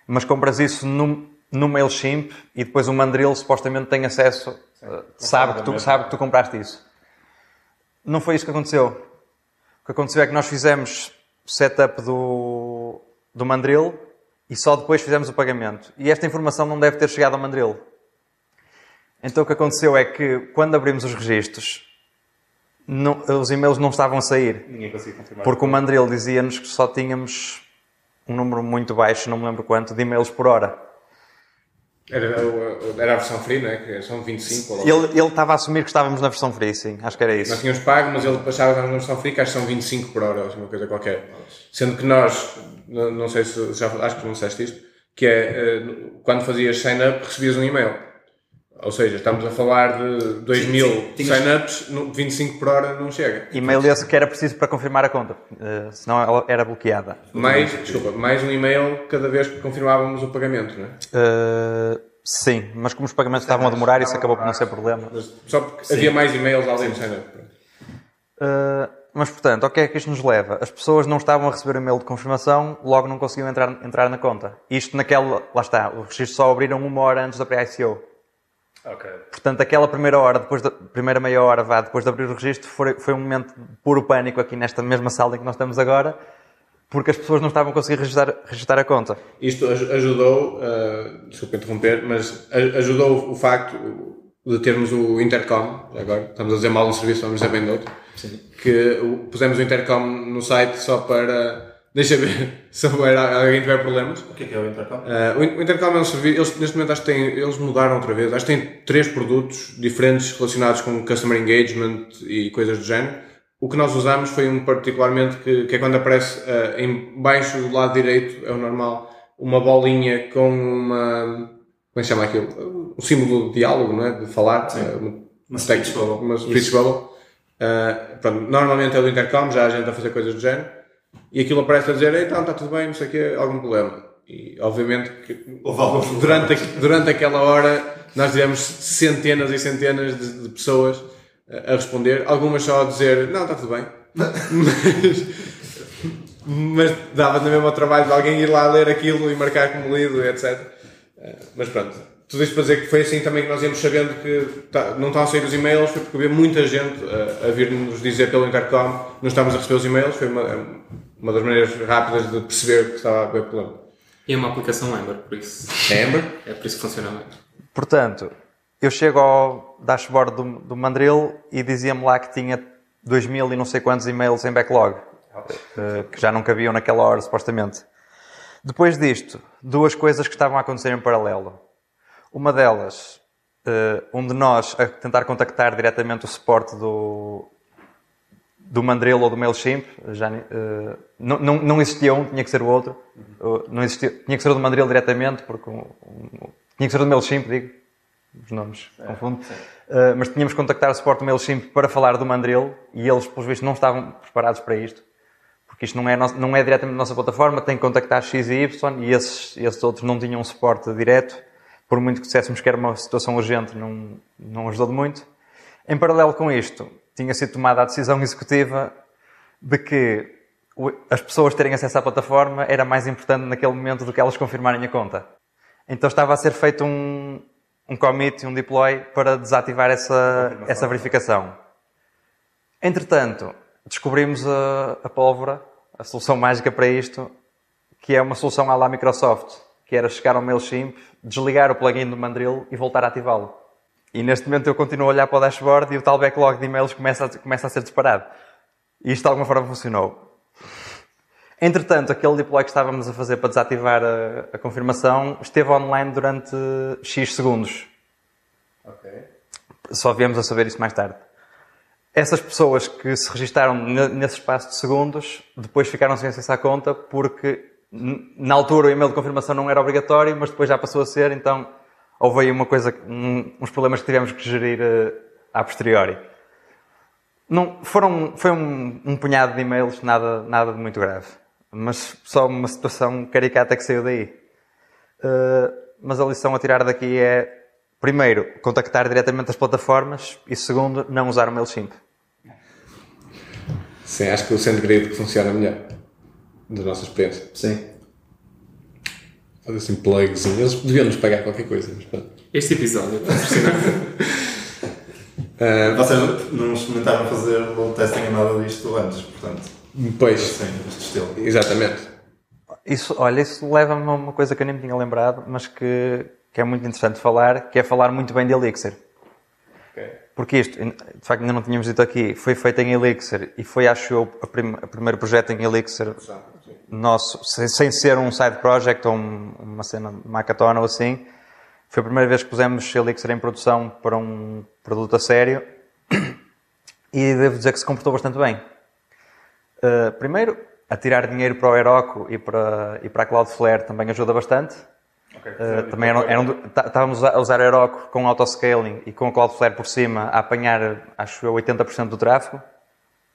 [0.08, 1.24] mas compras isso no,
[1.54, 6.10] no MailChimp e depois o Mandrill supostamente tem acesso, eh, sabe, que tu, sabe que
[6.10, 6.84] tu compraste isso.
[8.04, 8.88] Não foi isso que aconteceu.
[9.82, 11.12] O que aconteceu é que nós fizemos
[11.46, 13.00] setup do,
[13.34, 13.98] do Mandrill
[14.50, 15.92] e só depois fizemos o pagamento.
[15.96, 17.78] E esta informação não deve ter chegado ao Mandril.
[19.22, 21.86] Então o que aconteceu é que quando abrimos os registros,
[22.86, 24.66] não- os e-mails não estavam a sair.
[24.68, 25.44] Ninguém conseguia confirmar.
[25.44, 27.62] Porque o Mandril dizia-nos que só tínhamos
[28.28, 30.78] um número muito baixo, não me lembro quanto, de e-mails por hora.
[32.10, 32.36] Era,
[32.98, 33.76] era a versão free, não é?
[33.78, 34.84] Que são 25 ou lá.
[34.84, 37.48] Ele, ele estava a assumir que estávamos na versão free, sim, acho que era Nós
[37.48, 37.60] isso.
[37.60, 40.12] tínhamos pago, mas ele achava que estávamos na versão free, que acho que são 25
[40.12, 41.30] por hora, ou assim, uma coisa qualquer.
[41.72, 44.80] Sendo que nós, não, sei se já acho que disseste isto,
[45.16, 45.82] que é eh,
[46.22, 47.94] quando fazias sign-up recebias um e-mail.
[48.84, 53.10] Ou seja, estamos a falar de 2 mil tinhas- sign-ups, no- 25 por hora não
[53.10, 53.48] chega.
[53.50, 57.16] E-mail esse que era preciso para confirmar a conta, eh, senão ela era bloqueada.
[57.32, 60.88] Mais, desculpa, mais um e-mail cada vez que confirmávamos o pagamento, não é?
[61.14, 65.10] Eh, sim, mas como os pagamentos estavam a demorar, isso acabou por não ser problema.
[65.46, 67.26] Só porque havia mais e-mails além do sign-up.
[68.40, 70.58] Uh, mas, portanto, ao que é que isto nos leva?
[70.60, 74.08] As pessoas não estavam a receber o e-mail de confirmação, logo não conseguiam entrar, entrar
[74.10, 74.56] na conta.
[74.68, 75.40] Isto naquela...
[75.54, 78.02] Lá está, os registros só abriram uma hora antes da pré-ICO.
[78.84, 79.08] Ok.
[79.30, 82.68] Portanto, aquela primeira hora, depois da primeira meia hora, vá, depois de abrir o registro,
[82.68, 85.78] foi, foi um momento de puro pânico aqui nesta mesma sala em que nós estamos
[85.78, 86.18] agora,
[86.90, 89.16] porque as pessoas não estavam a conseguir registrar, registrar a conta.
[89.40, 93.74] Isto aj- ajudou, uh, desculpa interromper, mas ajudou o facto
[94.46, 97.70] de termos o Intercom, agora estamos a dizer mal um serviço, vamos dizer bem de
[97.70, 97.90] outro,
[98.62, 103.78] que o- pusemos o Intercom no site só para, deixa ver se houver, alguém tiver
[103.78, 104.20] problemas.
[104.20, 104.96] O que é que é o Intercom?
[104.96, 108.12] Uh, o Intercom é um serviço, eles neste momento acho que têm, eles mudaram outra
[108.14, 113.14] vez, acho que têm três produtos diferentes relacionados com Customer Engagement e coisas do género.
[113.60, 117.58] O que nós usamos foi um particularmente que, que é quando aparece uh, em baixo
[117.58, 121.54] do lado direito, é o normal, uma bolinha com uma,
[121.94, 122.94] como é que se chama aquilo?
[122.98, 124.18] Um símbolo de diálogo, não é?
[124.18, 124.66] De falar.
[124.76, 126.26] uh, uma, Uma speech bubble.
[126.26, 127.08] Uma speech bubble.
[127.60, 130.66] Uh, pronto, normalmente é do Intercom, já há gente a fazer coisas do género.
[131.32, 134.04] E aquilo aparece a dizer, então está tudo bem, não sei o quê, algum problema.
[134.28, 135.34] E obviamente que
[136.20, 137.82] durante, a- durante aquela hora
[138.16, 141.02] nós tivemos centenas e centenas de, de pessoas
[141.50, 143.84] a, a responder, algumas só a dizer, não, está tudo bem.
[144.14, 145.26] mas,
[146.46, 150.24] mas dava na mesma trabalho de alguém ir lá ler aquilo e marcar como lido,
[150.24, 150.58] etc.
[151.18, 151.96] Eh, Mas pronto,
[152.28, 155.08] tudo isto para dizer que foi assim também que nós íamos sabendo que tá- não
[155.08, 158.46] estavam a sair os e-mails, foi porque havia muita gente a, a vir-nos dizer pelo
[158.46, 160.42] Intercom não estávamos a receber os e-mails, foi uma,
[161.18, 163.84] uma das maneiras rápidas de perceber que estava a haver problema.
[164.26, 165.68] E é uma aplicação Ember, por isso.
[165.92, 166.24] É Amber?
[166.46, 167.26] É por isso que funciona bem.
[167.74, 168.30] Portanto,
[168.80, 172.62] eu chego ao dashboard do, do Mandril e dizia-me lá que tinha
[173.02, 174.98] 2000 e não sei quantos e-mails em backlog,
[175.76, 177.84] eh, que já não cabiam naquela hora, supostamente.
[178.62, 181.60] Depois disto, duas coisas que estavam a acontecer em paralelo.
[182.32, 183.20] Uma delas,
[183.66, 187.50] eh, um de nós a tentar contactar diretamente o suporte do,
[188.64, 192.62] do Mandril ou do MailChimp, já, eh, não, não, não existia um, tinha que ser
[192.62, 192.96] o outro.
[193.40, 196.90] Uh, Não existia, tinha que ser o do Mandril diretamente, porque um- um- tinha que
[196.90, 197.70] ser o do MailChimp, digo.
[198.44, 199.36] Os nomes, confundo.
[199.88, 203.26] Uh, mas tínhamos que contactar o suporte do MailChimp para falar do Mandril e eles,
[203.28, 205.02] pelos vistos, não estavam preparados para isto.
[205.68, 208.54] Porque isto não é, nosso- não é diretamente nossa plataforma, tem que contactar X e
[208.64, 211.36] Y e esses, esses outros não tinham suporte direto.
[211.88, 215.24] Por muito que dissessemos que era uma situação urgente, não, não ajudou de muito.
[215.88, 218.92] Em paralelo com isto, tinha sido tomada a decisão executiva
[219.60, 220.34] de que
[221.08, 224.84] as pessoas terem acesso à plataforma era mais importante naquele momento do que elas confirmarem
[224.84, 225.26] a conta.
[225.88, 227.40] Então estava a ser feito um,
[227.88, 231.56] um commit um deploy para desativar essa, essa verificação.
[232.82, 233.54] Entretanto,
[233.86, 235.62] descobrimos a, a pólvora,
[235.98, 237.30] a solução mágica para isto,
[238.00, 242.10] que é uma solução à la Microsoft, que era chegar ao MailChimp, desligar o plugin
[242.10, 243.63] do Mandrill e voltar a ativá-lo.
[244.14, 246.64] E neste momento eu continuo a olhar para o dashboard e o tal backlog de
[246.64, 248.24] e-mails começa a, começa a ser disparado.
[249.04, 250.38] E isto de alguma forma funcionou.
[251.60, 256.54] Entretanto, aquele deploy que estávamos a fazer para desativar a, a confirmação esteve online durante
[257.02, 257.88] X segundos.
[259.90, 261.16] Só viemos a saber isso mais tarde.
[262.14, 266.56] Essas pessoas que se registaram ne- nesse espaço de segundos, depois ficaram sem acesso à
[266.56, 271.02] conta porque na altura o e-mail de confirmação não era obrigatório, mas depois já passou
[271.02, 271.68] a ser, então
[272.24, 275.12] houve aí uma coisa, um- uns problemas que tivemos que gerir eh,
[275.52, 276.16] a posteriori.
[277.48, 281.26] Não, foram, foi um, um punhado de e-mails, nada, nada de muito grave.
[281.70, 284.34] Mas só uma situação caricata que saiu daí.
[285.22, 287.46] Uh, mas a lição a tirar daqui é,
[288.00, 291.92] primeiro, contactar diretamente as plataformas e, segundo, não usar o MailChimp.
[294.04, 295.76] Sim, acho que o SendGrid que funciona melhor.
[296.70, 297.50] Da nossa experiência.
[297.54, 297.93] Sim.
[299.64, 300.44] Fazer assim plugs.
[300.46, 301.92] Eles deviam nos pagar qualquer coisa.
[301.94, 302.26] Mas pronto.
[302.52, 303.76] Este episódio é patrocinado.
[305.96, 309.62] Vocês não experimentaram fazer load testing nada disto antes, portanto.
[310.18, 311.28] Pois, Sim, este estilo.
[311.38, 312.08] exatamente.
[312.84, 316.26] Isso, olha, isso leva-me a uma coisa que eu nem me tinha lembrado, mas que,
[316.52, 318.92] que é muito interessante falar, que é falar muito bem de Elixir.
[320.34, 323.86] Porque isto, de facto, ainda não tínhamos dito aqui, foi feito em Elixir e foi,
[323.86, 326.12] acho eu, o prim primeiro projeto em Elixir
[326.88, 331.26] nosso, sem, sem, ser um side project ou um, uma cena de Macathon ou assim.
[331.88, 335.62] Foi a primeira vez que pusemos Elixir em produção para um produto a sério
[337.12, 338.60] e devo dizer que se comportou bastante bem.
[339.78, 340.56] Uh, primeiro,
[340.88, 344.74] a tirar dinheiro para o Heroku e para, e para a Cloudflare também ajuda bastante.
[345.36, 345.52] Okay.
[345.52, 349.86] Uh, também eram, eram, estávamos a usar Heroku com autoscaling e com a Cloudflare por
[349.86, 352.62] cima a apanhar, acho eu, 80% do tráfego.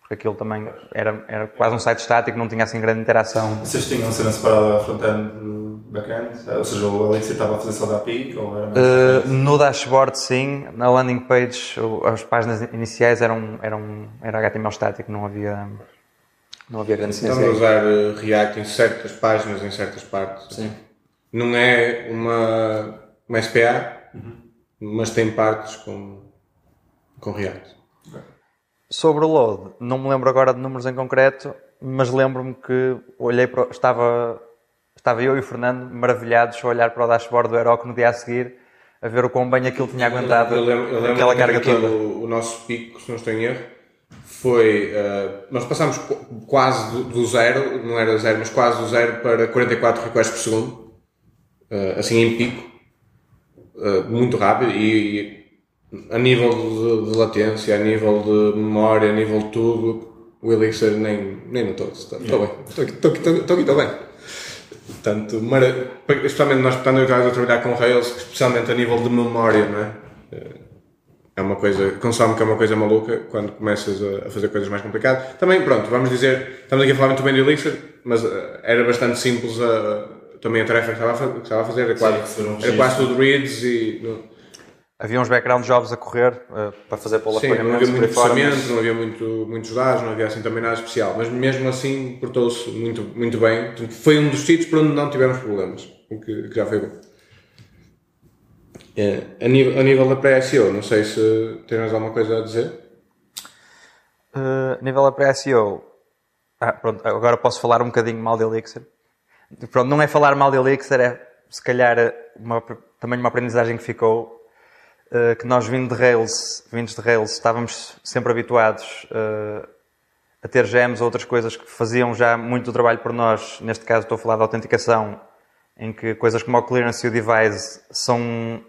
[0.10, 3.58] Porque aquilo também era, era quase um site estático, não tinha assim grande interação.
[3.64, 5.32] Vocês tinham cena separada front-end
[5.92, 6.50] back-end?
[6.50, 8.36] Ou seja, o Elixir estava a fazer só da API?
[8.36, 10.68] Ou era uh, no dashboard, sim.
[10.74, 15.70] Na landing page, as páginas iniciais eram, eram, era HTML estático, não havia,
[16.68, 20.56] não havia grande Estamos a usar eh, React em certas páginas, em certas partes.
[20.56, 20.72] Sim.
[21.32, 24.38] Não é uma, uma SPA, uhum.
[24.80, 26.24] mas tem partes com,
[27.20, 27.78] com React.
[28.92, 33.46] Sobre o load, não me lembro agora de números em concreto, mas lembro-me que olhei
[33.46, 34.42] para, estava,
[34.98, 38.10] estava eu e o Fernando maravilhados a olhar para o dashboard do Heroku no dia
[38.10, 38.56] a seguir,
[39.00, 41.86] a ver o quão bem aquilo tinha aguentado eu lembro, eu lembro aquela carga toda.
[41.86, 43.64] O, o, nosso pico, se não estou em erro,
[44.26, 44.92] foi.
[44.92, 46.00] Uh, nós passámos
[46.48, 50.44] quase do, do, zero, não era zero, mas quase do zero para 44 requests por
[50.44, 50.94] segundo,
[51.70, 52.72] uh, assim em pico,
[53.76, 55.39] uh, muito rápido e, e
[56.12, 60.08] a nível de, de, latência, a nível de memória, a nível de tudo,
[60.42, 61.90] o Elixir nem, nem notou.
[61.92, 62.38] Estou yeah.
[62.38, 63.90] bem, estou aqui, estou, aqui, estou, aqui, estou bem.
[64.88, 65.42] Portanto,
[66.24, 69.92] especialmente nós estamos a trabalhar com Rails, especialmente a nível de memória, não é?
[71.36, 74.82] É uma coisa, consome que é uma coisa maluca quando começas a, fazer coisas mais
[74.82, 75.38] complicadas.
[75.40, 78.84] Também, pronto, vamos dizer, estamos aqui a falar muito bem de Elixir, mas uh, era
[78.84, 80.06] bastante simples a,
[80.42, 81.02] também a tarefa que
[81.42, 84.02] estava a, fazer, era quase, Sim, era quase tudo reads e...
[84.04, 84.39] No,
[85.02, 88.68] Havia uns background jobs a correr uh, para fazer pelo Sim, não havia muito processamento,
[88.68, 92.70] não havia muito, muitos dados, não havia assim também nada especial, mas mesmo assim portou-se
[92.72, 93.68] muito, muito bem.
[93.68, 96.80] Portanto, foi um dos sítios para onde não tivemos problemas, o que, que já foi
[96.82, 97.02] bom.
[98.98, 102.68] É, a, nível, a nível da pré-SEO, não sei se tens alguma coisa a dizer.
[104.36, 105.82] Uh, a nível da pré-SEO,
[106.60, 108.86] ah, pronto, agora posso falar um bocadinho mal de Elixir.
[109.72, 112.62] Pronto, não é falar mal de Elixir, é se calhar uma,
[113.00, 114.39] também uma aprendizagem que ficou
[115.40, 119.68] que nós vindo de Rails, vindos de Rails, estávamos sempre habituados uh,
[120.44, 123.60] a ter gems ou outras coisas que faziam já muito trabalho por nós.
[123.62, 125.20] Neste caso estou a falar de autenticação,
[125.78, 128.64] em que coisas como o clearance e o device são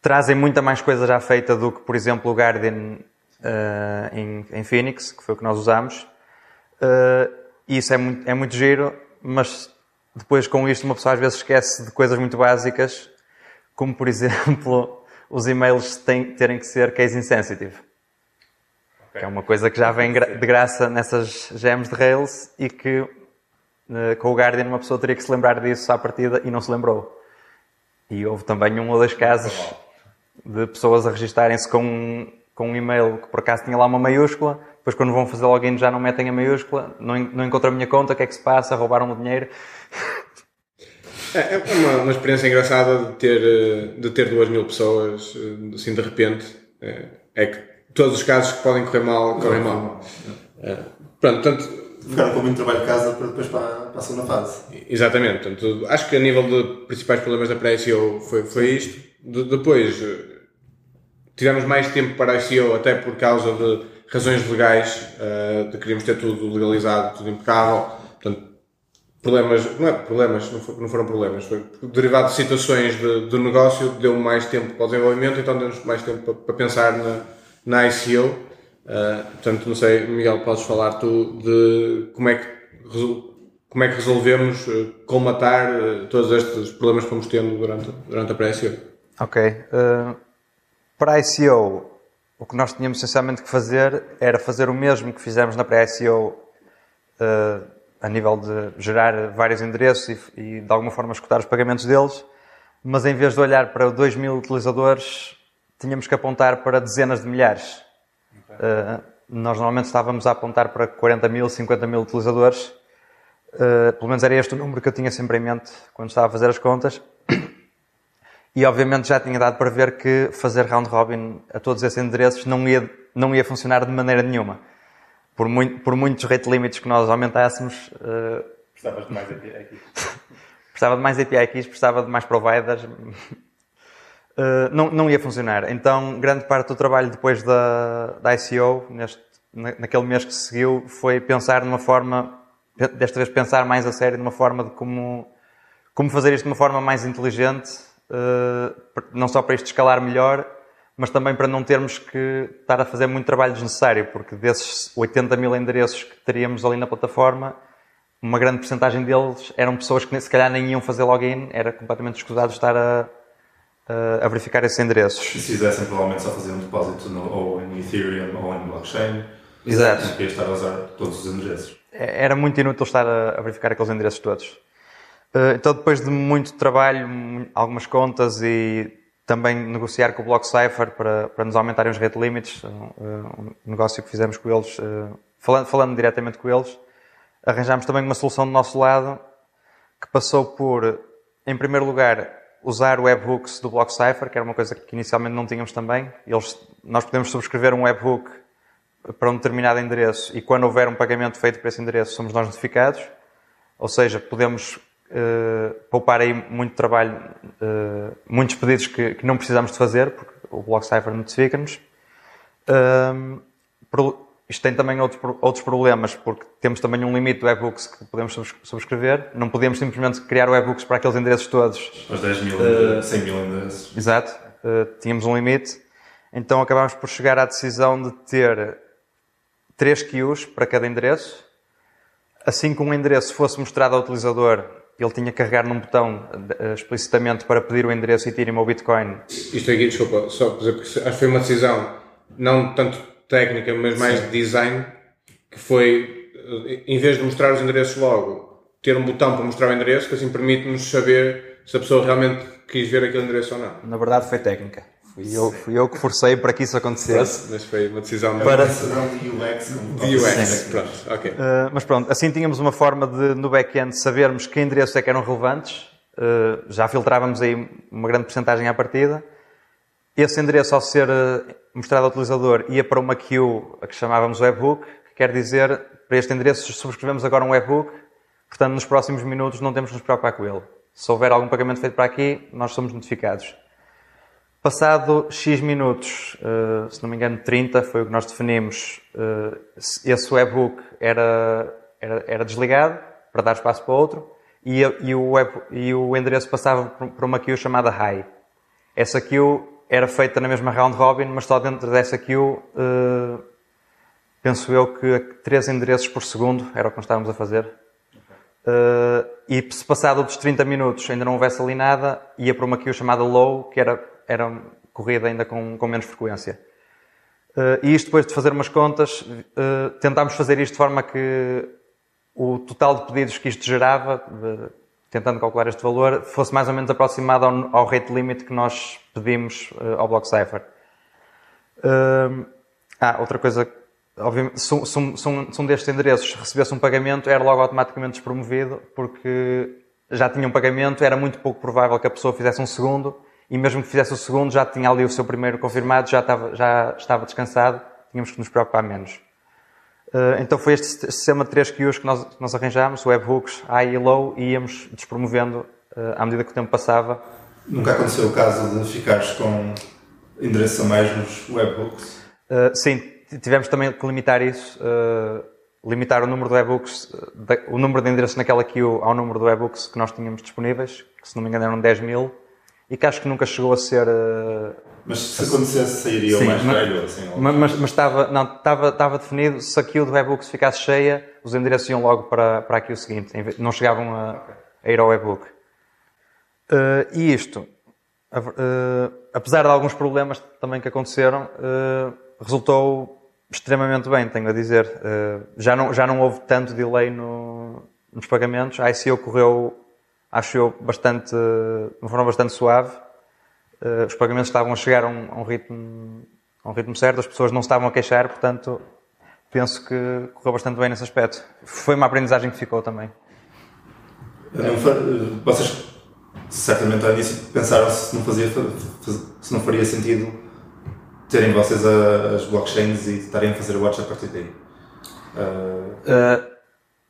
[0.00, 2.98] trazem muita mais coisa já feita do que, por exemplo, o Guardian
[3.40, 6.02] uh, em, em, Phoenix, que foi o que nós usamos.
[6.82, 7.32] Uh,
[7.68, 9.72] isso é muito, é muito giro, mas
[10.16, 13.08] depois com isto uma pessoa às vezes esquece de coisas muito básicas,
[13.76, 15.01] como por exemplo
[15.32, 17.74] os e-mails têm, terem que ser case insensitive.
[19.08, 19.20] Okay.
[19.20, 23.00] Que é uma coisa que já vem de graça nessas gems de Rails e que
[23.00, 26.60] uh, com o Guardian uma pessoa teria que se lembrar disso à partida e não
[26.60, 27.18] se lembrou.
[28.10, 29.74] E houve também um ou dois casos
[30.44, 34.60] de pessoas a registarem-se com, com um e-mail que por acaso tinha lá uma maiúscula,
[34.76, 37.86] depois quando vão fazer login já não metem a maiúscula, não, não encontram a minha
[37.86, 39.48] conta, o que é que se passa, roubaram o dinheiro.
[41.34, 45.34] É, é uma, uma experiência engraçada de ter, de ter duas mil pessoas,
[45.74, 46.44] assim, de repente.
[46.80, 47.58] É, é que
[47.94, 50.00] todos os casos que podem correr mal, correm mal.
[50.62, 50.76] É,
[51.20, 51.82] pronto, portanto...
[52.08, 54.62] Ficaram com muito trabalho de casa para depois para, para a segunda fase.
[54.88, 55.48] Exatamente.
[55.48, 59.00] Portanto, acho que a nível de principais problemas da pré-SEO foi, foi isto.
[59.22, 60.02] De, depois,
[61.36, 66.04] tivemos mais tempo para a SEO até por causa de razões legais, uh, de queríamos
[66.04, 67.86] ter tudo legalizado, tudo impecável.
[68.20, 68.51] Portanto,
[69.22, 73.38] problemas, não é problemas, não, foi, não foram problemas, foi derivado de situações de, de
[73.38, 77.20] negócio, deu mais tempo para o desenvolvimento, então deu-nos mais tempo para, para, pensar na,
[77.64, 78.26] na ICO.
[78.26, 82.48] Uh, eh, portanto, não sei, Miguel, podes falar tu de como é que,
[83.70, 88.32] como é que resolvemos uh, colmatar uh, todos estes problemas que fomos tendo durante, durante
[88.32, 88.76] a pré-ICO.
[89.20, 89.40] Ok.
[89.46, 90.16] Uh,
[90.98, 91.88] para a ICO,
[92.40, 96.34] o que nós tínhamos essencialmente que fazer era fazer o mesmo que fizemos na pré-ICO
[97.20, 101.86] uh, a nível de gerar vários endereços e, e, de alguma forma escutar os pagamentos
[101.86, 102.24] deles,
[102.82, 105.36] mas em vez de olhar para 2 mil utilizadores,
[105.78, 107.80] tínhamos que apontar para dezenas de milhares.
[108.50, 108.56] Okay.
[108.56, 112.74] Uh, nós normalmente estávamos a apontar para 40 mil, 50 mil utilizadores.
[113.54, 116.26] Uh, pelo menos era este o número que eu tinha sempre em mente quando estava
[116.26, 117.00] a fazer as contas.
[118.54, 122.44] E obviamente já tinha dado para ver que fazer round robin a todos esses endereços
[122.44, 124.60] não ia, não ia funcionar de maneira nenhuma
[125.36, 129.78] por, muito, por muitos rate limits que nós aumentássemos, uh, Precisavas de mais API
[130.72, 132.82] precisava de mais API keys, precisava de mais providers.
[132.84, 135.70] Uh, não, não ia funcionar.
[135.70, 139.22] Então, grande parte do trabalho depois da, da ICO, neste,
[139.52, 142.40] na, naquele mês que seguiu, foi pensar numa forma,
[142.76, 145.30] desta vez pensar mais a sério, numa forma de como,
[145.94, 147.70] como fazer isto de uma forma mais inteligente,
[148.10, 148.74] uh,
[149.12, 150.44] não só para isto escalar melhor,
[150.96, 155.36] mas também para não termos que estar a fazer muito trabalho desnecessário, porque desses 80
[155.36, 157.56] mil endereços que teríamos ali na plataforma,
[158.20, 162.16] uma grande porcentagem deles eram pessoas que se calhar nem iam fazer login, era completamente
[162.16, 163.08] escusado estar a,
[163.88, 165.24] a, a verificar esses endereços.
[165.24, 169.24] Se fizessem, provavelmente só faziam um depósito no, ou em Ethereum ou em blockchain.
[169.66, 170.04] Exato.
[170.04, 171.76] Não queria estar a usar todos os endereços.
[171.92, 174.48] É, era muito inútil estar a, a verificar aqueles endereços todos.
[175.34, 179.01] Uh, então, depois de muito trabalho, algumas contas e
[179.32, 184.10] também negociar com o BlockCypher para, para nos aumentarem os rate limits, um negócio que
[184.10, 186.78] fizemos com eles, uh, falando, falando diretamente com eles,
[187.42, 189.18] arranjámos também uma solução do nosso lado
[189.98, 191.00] que passou por,
[191.46, 192.30] em primeiro lugar,
[192.62, 196.12] usar webhooks do BlockCypher, que era uma coisa que inicialmente não tínhamos também.
[196.26, 198.30] Eles, nós podemos subscrever um webhook
[199.18, 202.46] para um determinado endereço e quando houver um pagamento feito para esse endereço somos nós
[202.46, 203.00] notificados.
[203.78, 204.78] Ou seja, podemos
[205.12, 207.16] uh, poupar aí muito trabalho,
[207.60, 211.80] uh, muitos pedidos que, que, não precisamos de fazer, porque o BlockCypher notifica-nos.
[212.68, 213.40] Uh,
[214.48, 218.34] isto tem também outros, outros problemas, porque temos também um limite de webhooks que podemos
[218.62, 219.30] subscrever.
[219.34, 222.06] Não podemos simplesmente criar webhooks para aqueles endereços todos.
[222.10, 223.96] Os 10 mil, uh, 100 mil endereços.
[223.96, 224.32] Exato.
[224.62, 225.80] Uh, tínhamos um limite.
[226.32, 228.78] Então acabámos por chegar à decisão de ter
[229.76, 231.44] 3 queues para cada endereço.
[232.44, 234.64] Assim que um endereço fosse mostrado ao utilizador,
[234.98, 239.18] ele tinha que carregar num botão uh, explicitamente para pedir o endereço Ethereum ou Bitcoin.
[239.28, 241.96] Isto aqui, desculpa, só dizer, porque acho que foi uma decisão
[242.38, 244.26] não tanto técnica, mas mais Sim.
[244.26, 244.86] de design,
[245.50, 246.30] que foi,
[246.86, 250.14] em vez de mostrar os endereços logo, ter um botão para mostrar o endereço, que
[250.14, 253.76] assim permite-nos saber se a pessoa realmente quis ver aquele endereço ou não.
[253.84, 254.91] Na verdade foi técnica.
[255.14, 257.48] Fui eu, fui eu que forcei para que isso acontecesse.
[257.50, 258.64] Mas foi uma decisão para...
[258.64, 259.74] de UX.
[260.00, 261.30] De UX, pronto, ok.
[261.32, 261.36] Uh,
[261.70, 265.22] mas pronto, assim tínhamos uma forma de, no back-end, sabermos que endereços é que eram
[265.22, 265.86] relevantes.
[266.16, 269.22] Uh, já filtrávamos aí uma grande porcentagem à partida.
[270.16, 271.44] Esse endereço, ao ser uh,
[271.74, 276.16] mostrado ao utilizador, ia para uma queue a que chamávamos webhook, que quer dizer, para
[276.16, 277.92] este endereço subscrevemos agora um webhook,
[278.48, 280.62] portanto, nos próximos minutos não temos que nos preocupar com ele.
[280.94, 283.61] Se houver algum pagamento feito para aqui, nós somos notificados.
[284.62, 289.58] Passado X minutos, uh, se não me engano 30, foi o que nós definimos, uh,
[289.76, 292.96] esse webhook era, era, era, desligado
[293.32, 294.30] para dar espaço para outro
[294.64, 298.24] e, e, o, web, e o endereço passava para uma queue chamada high.
[298.94, 303.42] Essa queue era feita na mesma round robin, mas só dentro dessa queue, uh,
[304.44, 307.68] penso eu que 3 endereços por segundo era o que nós estávamos a fazer.
[309.48, 312.94] E se passado dos 30 minutos ainda não houvesse ali nada, ia para uma queue
[312.94, 314.62] chamada low, que era, era
[314.92, 316.60] corrida ainda com, com menos frequência.
[317.56, 319.24] Uh, e isto depois de fazer umas contas,
[320.00, 321.68] tentámos fazer isto de forma que
[322.34, 324.22] o total de pedidos que isto gerava,
[325.12, 328.98] tentando calcular este valor, fosse mais ou menos aproximado ao, ao rate limit que nós
[329.12, 330.62] pedimos uh, ao BlockCypher.
[331.78, 332.46] Uh,
[332.98, 333.70] ah, outra coisa,
[334.18, 338.14] obviamente, se, se, se, um, se um destes endereços recebesse um pagamento, era logo automaticamente
[338.14, 342.66] despromovido, porque já tinha um pagamento, era muito pouco provável que a pessoa fizesse um
[342.66, 343.14] segundo,
[343.50, 346.54] e mesmo que fizesse o segundo, já tinha ali o seu primeiro confirmado, já estava,
[346.54, 347.80] já estava descansado,
[348.10, 349.20] tínhamos que nos preocupar menos.
[350.08, 353.94] Uh, então foi este sistema de três queues que nós, que nós arranjámos, webhooks, high
[353.94, 355.66] e low, e íamos despromovendo
[355.96, 357.22] uh, à medida que o tempo passava.
[357.66, 359.74] Nunca aconteceu o caso de ficares com
[360.38, 362.22] endereço a mais nos webhooks?
[362.50, 363.02] Uh, sim,
[363.40, 364.78] tivemos também que limitar isso,
[365.82, 367.10] limitar o número de webhooks,
[367.68, 371.28] o número de endereços naquela queue ao número de webhooks que nós tínhamos disponíveis, que
[371.28, 372.30] se não me engano eram 10 mil,
[372.92, 374.06] e que acho que nunca chegou a ser
[375.04, 377.04] mas se acontecesse, sairia Sim, o mais mas, velho?
[377.04, 380.80] Assim, mas, mas, mas, estava, não, estava, estava definido, se a queue do webbook ficasse
[380.80, 384.40] cheia, os endereços iam logo para, para a queue seguinte, não chegavam a,
[384.84, 385.44] a ir ao webbook.
[386.70, 387.66] Uh, e isto,
[388.32, 393.18] uh, apesar de alguns problemas também que aconteceram, uh, resultou
[393.50, 394.90] extremamente bem, tenho a dizer.
[395.58, 399.81] já, não, já não houve tanto delay no, nos pagamentos, a ICO correu,
[400.32, 402.90] acho eu, bastante, de uma forma bastante suave
[403.82, 406.26] uh, os pagamentos estavam a chegar a um, a um, ritmo,
[406.64, 408.80] a um ritmo certo, as pessoas não estavam a queixar, portanto,
[409.50, 411.44] penso que correu bastante bem nesse aspecto.
[411.64, 413.10] Foi uma aprendizagem que ficou também.
[415.44, 415.92] Vocês
[416.48, 418.48] certamente ao início pensaram se não, fazia,
[419.40, 420.32] se não faria sentido
[421.28, 424.54] terem vocês as blockchains e estarem a fazer watch a partir daí.
[425.34, 425.92] Uh...
[426.02, 426.52] Uh,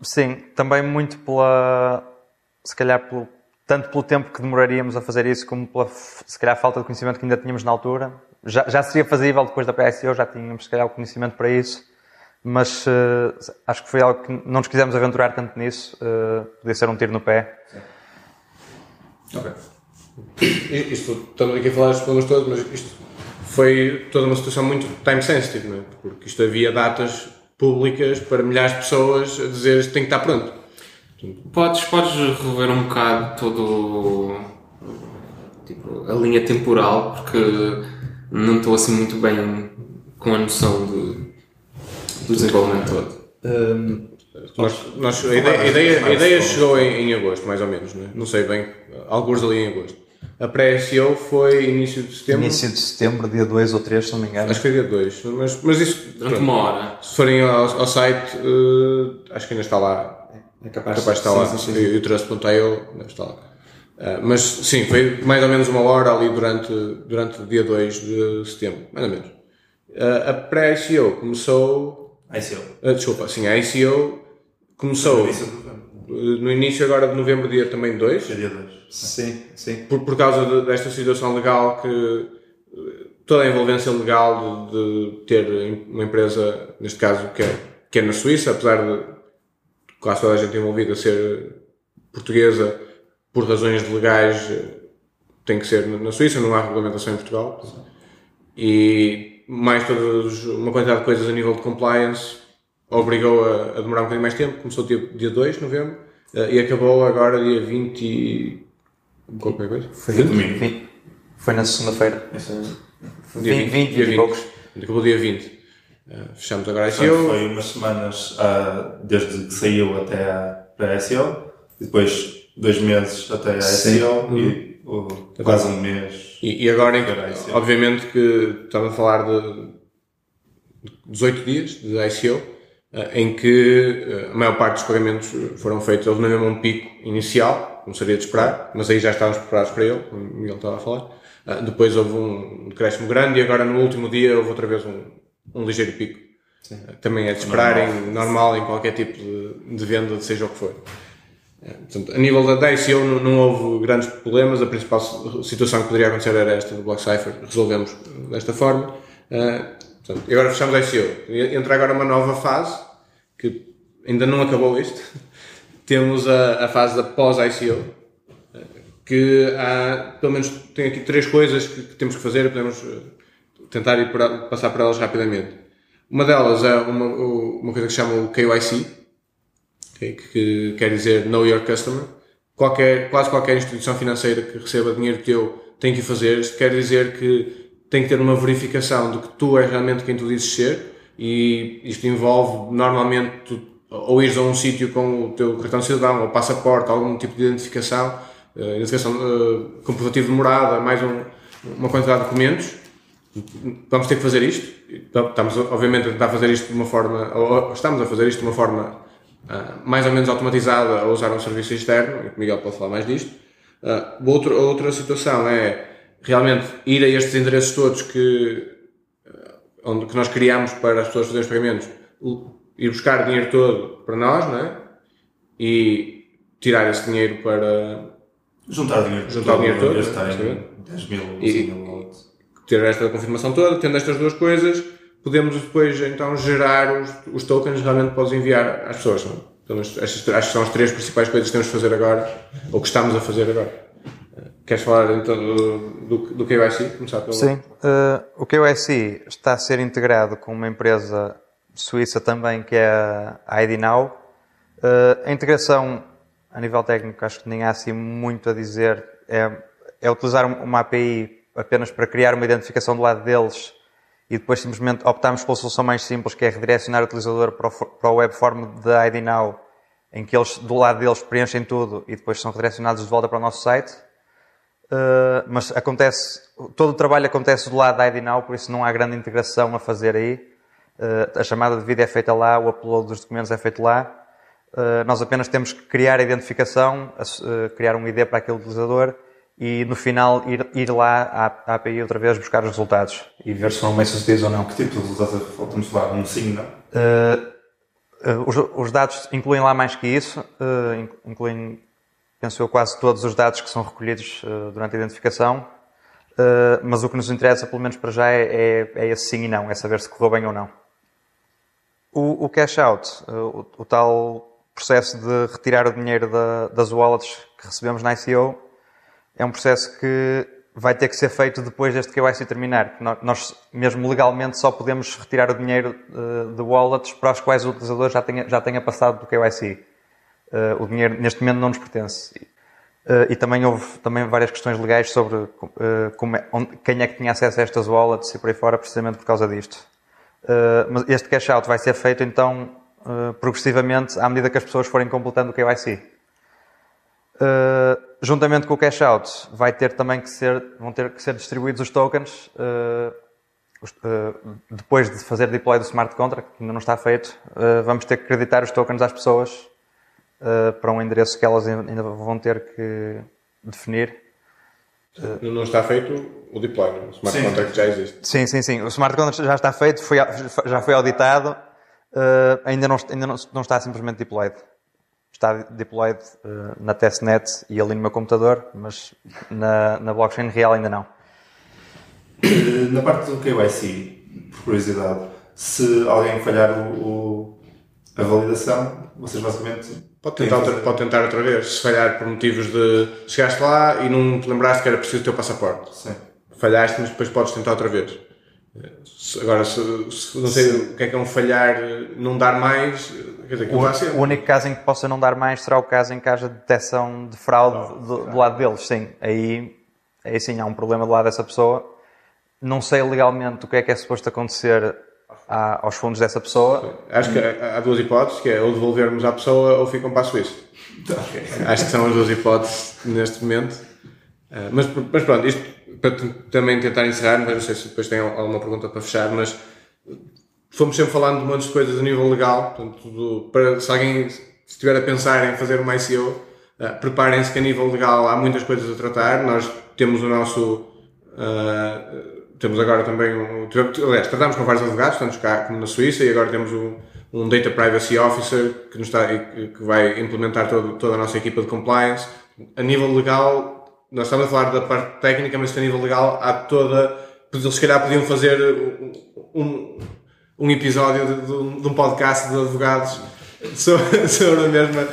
[0.02, 2.04] Sim, também muito pela.
[2.64, 3.28] Se calhar pelo,
[3.66, 7.18] tanto pelo tempo que demoraríamos a fazer isso, como pela se calhar falta de conhecimento
[7.18, 8.12] que ainda tínhamos na altura.
[8.44, 11.84] Já, já seria fazível depois da PSO, já tínhamos se calhar o conhecimento para isso,
[12.42, 13.34] mas uh,
[13.66, 16.96] acho que foi algo que não nos quisemos aventurar tanto nisso, uh, podia ser um
[16.96, 17.58] tiro no pé.
[19.34, 19.52] Ok.
[20.40, 22.96] Isto, estamos aqui a falar dos problemas todos, mas isto
[23.46, 25.82] foi toda uma situação muito time sensitive, não é?
[26.00, 30.24] Porque isto havia datas públicas para milhares de pessoas a dizer isto tem que estar
[30.24, 30.61] pronto.
[31.52, 34.36] Podes, podes rever um bocado todo
[35.64, 37.38] tipo, a linha temporal, porque
[38.30, 39.70] não estou assim muito bem
[40.18, 41.32] com a noção de,
[42.26, 43.22] do desenvolvimento todo.
[43.44, 44.08] Um,
[44.56, 47.94] nós, nós, a, ideia, a, ideia, a ideia chegou em, em agosto, mais ou menos,
[47.94, 48.08] não, é?
[48.14, 48.68] não sei bem,
[49.08, 50.02] alguns ali em agosto.
[50.40, 52.44] A pré-SEO foi início de setembro.
[52.46, 54.50] Início de setembro, dia 2 ou 3, se não me engano.
[54.50, 56.18] Acho que foi dia 2, mas, mas isso.
[56.18, 56.98] Durante uma hora.
[57.00, 60.21] Se forem ao, ao site, uh, acho que ainda está lá.
[60.64, 61.46] É capaz, capaz de estar lá.
[61.46, 61.80] Sim, sim.
[61.80, 63.52] E o Trust.io deve estar lá.
[63.98, 66.72] Uh, mas sim, foi mais ou menos uma hora ali durante,
[67.06, 69.28] durante o dia 2 de setembro, mais ou menos.
[69.90, 72.20] Uh, a pré-ICO começou.
[72.32, 72.62] ICO.
[72.82, 74.20] Uh, desculpa, sim, a ICO
[74.76, 75.28] começou
[76.08, 78.26] no início agora de novembro, dia também 2.
[78.26, 78.70] Dia 2.
[78.90, 79.84] Sim, sim.
[79.84, 82.42] Por, por causa de, desta situação legal que
[83.26, 85.46] toda a envolvência legal de, de, ter
[85.88, 87.56] uma empresa, neste caso, que é,
[87.90, 89.21] que é na Suíça, apesar de
[90.02, 91.54] quase toda a gente envolvida ser
[92.12, 92.78] portuguesa,
[93.32, 94.52] por razões legais,
[95.46, 97.64] tem que ser na Suíça, não há regulamentação em Portugal.
[98.54, 102.36] E mais todas, uma quantidade de coisas a nível de compliance
[102.90, 104.58] obrigou a, a demorar um bocadinho mais tempo.
[104.58, 105.96] Começou dia, dia 2 de novembro
[106.34, 108.62] e acabou agora dia 20
[109.40, 109.88] Qualquer coisa?
[109.92, 110.88] Foi, 20,
[111.38, 112.30] foi na segunda-feira.
[113.40, 114.44] Dia 20, 20, 20, 20 e poucos.
[114.76, 115.61] Acabou dia 20.
[116.08, 117.28] Uh, fechamos agora a SEO.
[117.28, 121.52] Foi umas semanas uh, desde que saiu até a, para a SEO.
[121.80, 124.38] E depois dois meses até a SEO uhum.
[124.38, 126.38] e uh, quase um mês.
[126.42, 127.04] E, e agora, em,
[127.52, 129.68] obviamente, que estamos a falar de
[131.06, 132.42] 18 dias de ICO,
[133.14, 137.94] em que a maior parte dos pagamentos foram feitos, houve mesmo um pico inicial, como
[137.94, 140.78] seria de esperar, mas aí já estávamos preparados para ele, como o Miguel estava a
[140.78, 141.08] falar.
[141.64, 145.04] Depois houve um decréscimo grande e agora no último dia houve outra vez um,
[145.54, 146.18] um ligeiro pico.
[146.70, 147.96] Uh, também é de esperar, normal.
[147.96, 150.70] Em, normal em qualquer tipo de, de venda, seja o que for.
[151.62, 155.00] Uh, portanto, a nível da DICO não, não, houve grandes problemas, a principal
[155.42, 157.94] situação que poderia acontecer era esta do Block Cipher, resolvemos
[158.30, 158.94] desta forma.
[159.28, 161.32] Portanto, e agora fechamos a ICO.
[161.32, 162.78] Entra agora uma nova fase,
[163.38, 163.72] que
[164.06, 165.00] ainda não acabou isto,
[165.86, 168.02] temos a, a fase da pós-ICO,
[169.04, 173.00] que há, pelo menos tem aqui três coisas que, que temos que fazer, podemos eh,
[173.72, 175.48] tentar ir para, passar por elas rapidamente.
[176.10, 178.86] Uma delas é uma, uma coisa que se chama o KYC,
[179.98, 182.04] que quer dizer Know Your Customer.
[182.54, 186.38] Qualquer, quase qualquer instituição financeira que receba dinheiro teu tem que fazer.
[186.38, 190.16] Isto quer dizer que tem que ter uma verificação de que tu és realmente quem
[190.16, 195.28] tu dizes ser e isto envolve normalmente tu ou ires a um sítio com o
[195.32, 198.18] teu cartão de cidadão, ou passaporte, algum tipo de identificação,
[198.56, 201.20] uh, identificação uh, comprovativo de morada, mais um,
[201.76, 202.72] uma quantidade de documentos,
[203.88, 204.66] vamos ter que fazer isto.
[204.92, 208.46] Estamos, obviamente, a tentar fazer isto de uma forma, ou estamos a fazer isto de
[208.46, 209.00] uma forma
[209.44, 212.90] uh, mais ou menos automatizada, a usar um serviço externo, e o Miguel pode falar
[212.90, 213.30] mais disto.
[213.82, 215.88] Uh, outra, outra situação é
[216.22, 218.70] realmente ir a estes endereços todos que,
[219.84, 221.88] onde, que nós criamos para as pessoas fazerem os pagamentos,
[222.78, 224.76] ir buscar dinheiro todo para nós, não é?
[225.58, 226.24] E
[226.60, 228.12] tirar esse dinheiro para.
[228.68, 229.98] Juntar dinheiro, juntar dinheiro todo.
[229.98, 231.91] Em 10 mil, e, mil
[232.66, 234.82] ter esta confirmação toda, tendo estas duas coisas,
[235.22, 239.24] podemos depois então gerar os, os tokens realmente para os enviar às pessoas.
[239.24, 239.52] Não?
[239.64, 242.28] Então, estas, acho que são as três principais coisas que temos de fazer agora,
[242.72, 243.82] ou que estamos a fazer agora.
[244.66, 246.96] Queres falar então do, do, do KYC?
[246.96, 247.32] Começar pelo...
[247.32, 251.36] Sim, uh, o KYC está a ser integrado com uma empresa
[251.74, 252.90] Suíça também, que é
[253.46, 254.18] a ID Now.
[254.78, 256.04] Uh, a integração,
[256.50, 259.04] a nível técnico, acho que nem há assim muito a dizer.
[259.28, 259.50] É,
[260.00, 263.72] é utilizar uma API apenas para criar uma identificação do lado deles
[264.30, 267.70] e depois simplesmente optarmos pela solução mais simples, que é redirecionar o utilizador para o,
[267.70, 269.60] para o webform da ID Now,
[270.12, 273.38] em que eles, do lado deles, preenchem tudo e depois são redirecionados de volta para
[273.38, 273.92] o nosso site.
[274.90, 276.40] Uh, mas acontece,
[276.76, 279.74] todo o trabalho acontece do lado da ID Now, por isso não há grande integração
[279.74, 280.52] a fazer aí.
[280.98, 284.24] Eh, a chamada de vídeo é feita lá, o upload dos documentos é feito lá.
[284.76, 289.14] Eh, nós apenas temos que criar a identificação, eh, criar um ID para aquele utilizador
[289.58, 291.22] e no final ir, ir lá
[291.66, 294.64] à, API outra vez buscar os resultados e ver se foram bem sucedidos ou não.
[294.64, 296.12] Que tipo de resultados falta-nos lá?
[296.12, 296.64] Um sim, não?
[296.64, 297.52] Uh,
[298.24, 301.82] Uh, os, os, dados incluem lá mais que isso, uh, incluem,
[302.40, 304.42] penso eu, quase todos os dados que são recolhidos
[304.72, 305.66] durante a identificação,
[306.82, 309.48] mas o que nos interessa, pelo menos para já, é, é, é, esse sim e
[309.48, 310.68] não, é saber se correu bem ou não.
[312.12, 317.36] O, o cash out, o, o, tal processo de retirar o dinheiro da, das wallets
[317.58, 318.56] que recebemos na ICO,
[319.36, 322.96] é um processo que vai ter que ser feito depois deste KYC terminar.
[323.22, 327.70] Nós, mesmo legalmente, só podemos retirar o dinheiro uh, de wallets para os quais o
[327.70, 329.84] utilizador já tenha, já tenha passado do KYC.
[330.52, 332.34] Eh, o dinheiro, neste momento, não nos pertence.
[333.06, 335.48] Uh, e também houve também várias questões legais sobre
[335.80, 339.18] é, onde, quem é que tinha acesso a estas wallets e por aí fora, precisamente
[339.18, 339.78] por causa disto.
[340.88, 342.70] mas este cash out vai ser feito, então,
[343.40, 346.00] progressivamente, à medida que as pessoas forem completando o KYC.
[347.42, 351.34] Uh, juntamente com o cash out, vai ter também que ser, vão ter que ser
[351.34, 353.12] distribuídos os tokens uh,
[353.84, 357.36] uh, depois de fazer deploy do smart contract, que ainda não está feito.
[357.84, 359.68] vamos ter que acreditar os tokens às pessoas
[360.80, 363.20] para um endereço que elas ainda vão ter que
[363.62, 364.16] definir.
[365.40, 367.44] Não está feito o deploy, o smart sim.
[367.44, 368.18] contract já existe.
[368.22, 368.82] Sim, sim, sim.
[368.82, 370.18] O smart contract já está feito, foi,
[370.66, 371.56] já foi auditado,
[372.64, 374.54] ainda, não, ainda não, não está simplesmente deployed
[375.32, 379.14] está deployed uh, na testnet e ali no meu computador, mas
[379.50, 381.06] na, na blockchain real ainda não.
[382.42, 387.62] Eh, na parte do KYC, por curiosidade, se alguém falhar o, o
[388.16, 390.12] a validação, vocês basicamente.
[390.20, 394.08] Pode tentar, outra, pode tentar outra vez, se falhar por motivos de chegaste lá e
[394.08, 395.96] não te lembraste que era preciso o teu passaporte.
[395.96, 396.14] Sim.
[396.56, 398.18] Falhaste, mas depois podes tentar outra vez.
[399.40, 399.80] Agora, se,
[400.10, 401.82] se, não sei o que é que é um falhar,
[402.16, 403.12] não dar mais,
[403.56, 406.20] dizer, o, o único caso em que possa não dar mais será o caso em
[406.20, 409.08] que haja detecção de fraude oh, do, do, lado deles, sim.
[409.20, 409.76] Aí,
[410.24, 411.84] aí sim há um problema do lado dessa pessoa.
[412.60, 414.96] Não sei legalmente o que é que é suposto acontecer
[415.48, 416.98] à, aos fundos dessa pessoa.
[417.10, 420.24] Acho que há duas hipóteses, que é ou devolvermos à pessoa ou ficam para a
[420.24, 420.54] Suíça.
[421.66, 423.76] Acho que são as duas hipóteses neste momento.
[424.50, 425.62] Ah, mas, mas pronto, isto
[426.00, 426.16] para
[426.50, 429.56] também tentar encerrar, mas não sei se depois tem alguma pergunta para fechar, mas
[430.72, 434.26] fomos sempre falando de de coisas a nível legal, portanto, do, para, se alguém
[434.66, 436.42] estiver a pensar em fazer uma ICO, uh,
[436.80, 440.86] ah, preparem-se que a nível legal há muitas coisas a tratar, nós temos o nosso,
[441.34, 443.68] uh, temos agora também, um,
[444.08, 446.94] aliás, tratamos com vários advogados, tanto cá como na Suíça, e agora temos um,
[447.32, 451.60] um Data Privacy Officer que, nos está, que vai implementar todo, toda a nossa equipa
[451.60, 452.26] de compliance.
[452.76, 456.52] A nível legal, nós estamos a falar da parte técnica, mas a nível legal há
[456.52, 457.18] toda.
[457.52, 458.58] Eles se calhar podiam fazer
[459.54, 459.98] um,
[460.58, 463.20] um episódio de, de, de um podcast de advogados
[463.74, 465.08] sobre, sobre a mesma.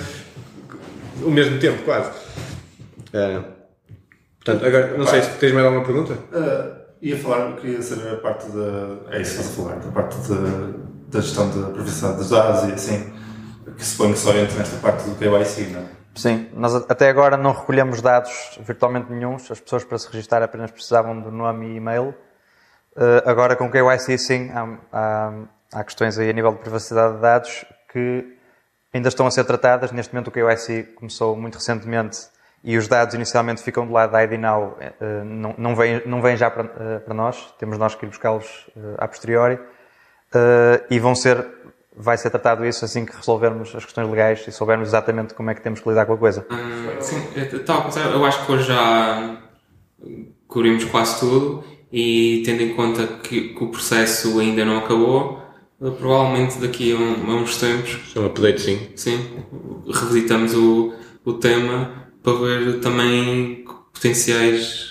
[1.23, 2.11] o mesmo tempo, quase.
[3.13, 3.43] Uh,
[4.43, 6.13] portanto, agora, não sei se tens mais alguma pergunta?
[6.13, 9.15] Uh, ia falar, queria saber a parte da.
[9.15, 10.17] É isso que estás a falar, da parte
[11.09, 13.13] da gestão da privacidade dos dados e assim,
[13.75, 15.99] que suponho que só entra nesta parte do KYC, não é?
[16.15, 19.49] Sim, nós até agora não recolhemos dados virtualmente nenhums.
[19.49, 22.13] As pessoas para se registrar apenas precisavam do nome e e-mail.
[22.99, 25.33] Uh, agora com o KYC sim, há, há,
[25.71, 28.37] há, questões aí a nível de privacidade de dados que
[28.93, 29.93] ainda estão a ser tratadas.
[29.93, 32.27] Neste momento o KYC começou muito recentemente
[32.61, 36.21] e os dados inicialmente ficam do lado da ID Now, uh, não, não, vêm, não
[36.21, 39.57] vêm já para, uh, para nós, temos nós que ir buscá-los a posteriori
[40.89, 41.57] e vão ser
[41.95, 45.55] vai ser tratado isso assim que resolvermos as questões legais e soubermos exatamente como é
[45.55, 46.45] que temos que lidar com a coisa.
[46.51, 49.37] Hum, sim, pensar, eu acho que hoje já
[50.47, 55.41] cobrimos quase tudo e tendo em conta que, que o processo ainda não acabou,
[55.79, 57.97] provavelmente daqui a, um, a uns tempos.
[58.15, 58.79] Um update, sim.
[58.95, 59.19] Sim,
[59.87, 60.93] revisitamos o,
[61.25, 64.89] o tema para ver também potenciais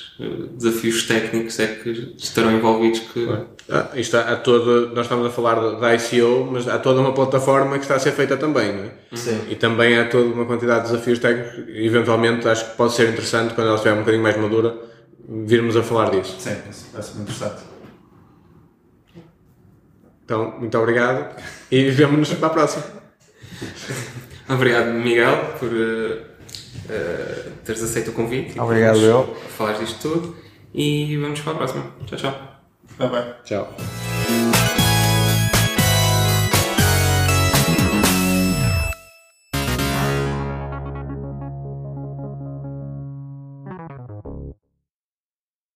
[0.57, 3.28] desafios técnicos é que estarão envolvidos que...
[3.70, 7.12] Ah, isto há, há todo, nós estamos a falar da ICO, mas há toda uma
[7.12, 8.90] plataforma que está a ser feita também, não é?
[9.14, 9.40] Sim.
[9.49, 13.55] E também há toda uma quantidade de desafios técnicos eventualmente acho que pode ser interessante
[13.55, 14.74] quando ela estiver um bocadinho mais madura
[15.29, 16.37] virmos a falar disso.
[16.41, 16.57] Sim,
[16.93, 17.62] parece muito interessante.
[20.24, 21.37] Então, muito obrigado
[21.70, 22.85] e vemo-nos para a próxima.
[24.49, 28.59] obrigado, Miguel, por uh, uh, teres aceito o convite.
[28.59, 29.35] Obrigado, eu.
[29.57, 30.37] Falar disto tudo.
[30.74, 31.85] E vamos para a próxima.
[32.07, 32.61] Tchau, tchau.
[32.99, 33.35] Bye, bye.
[33.45, 34.67] Tchau.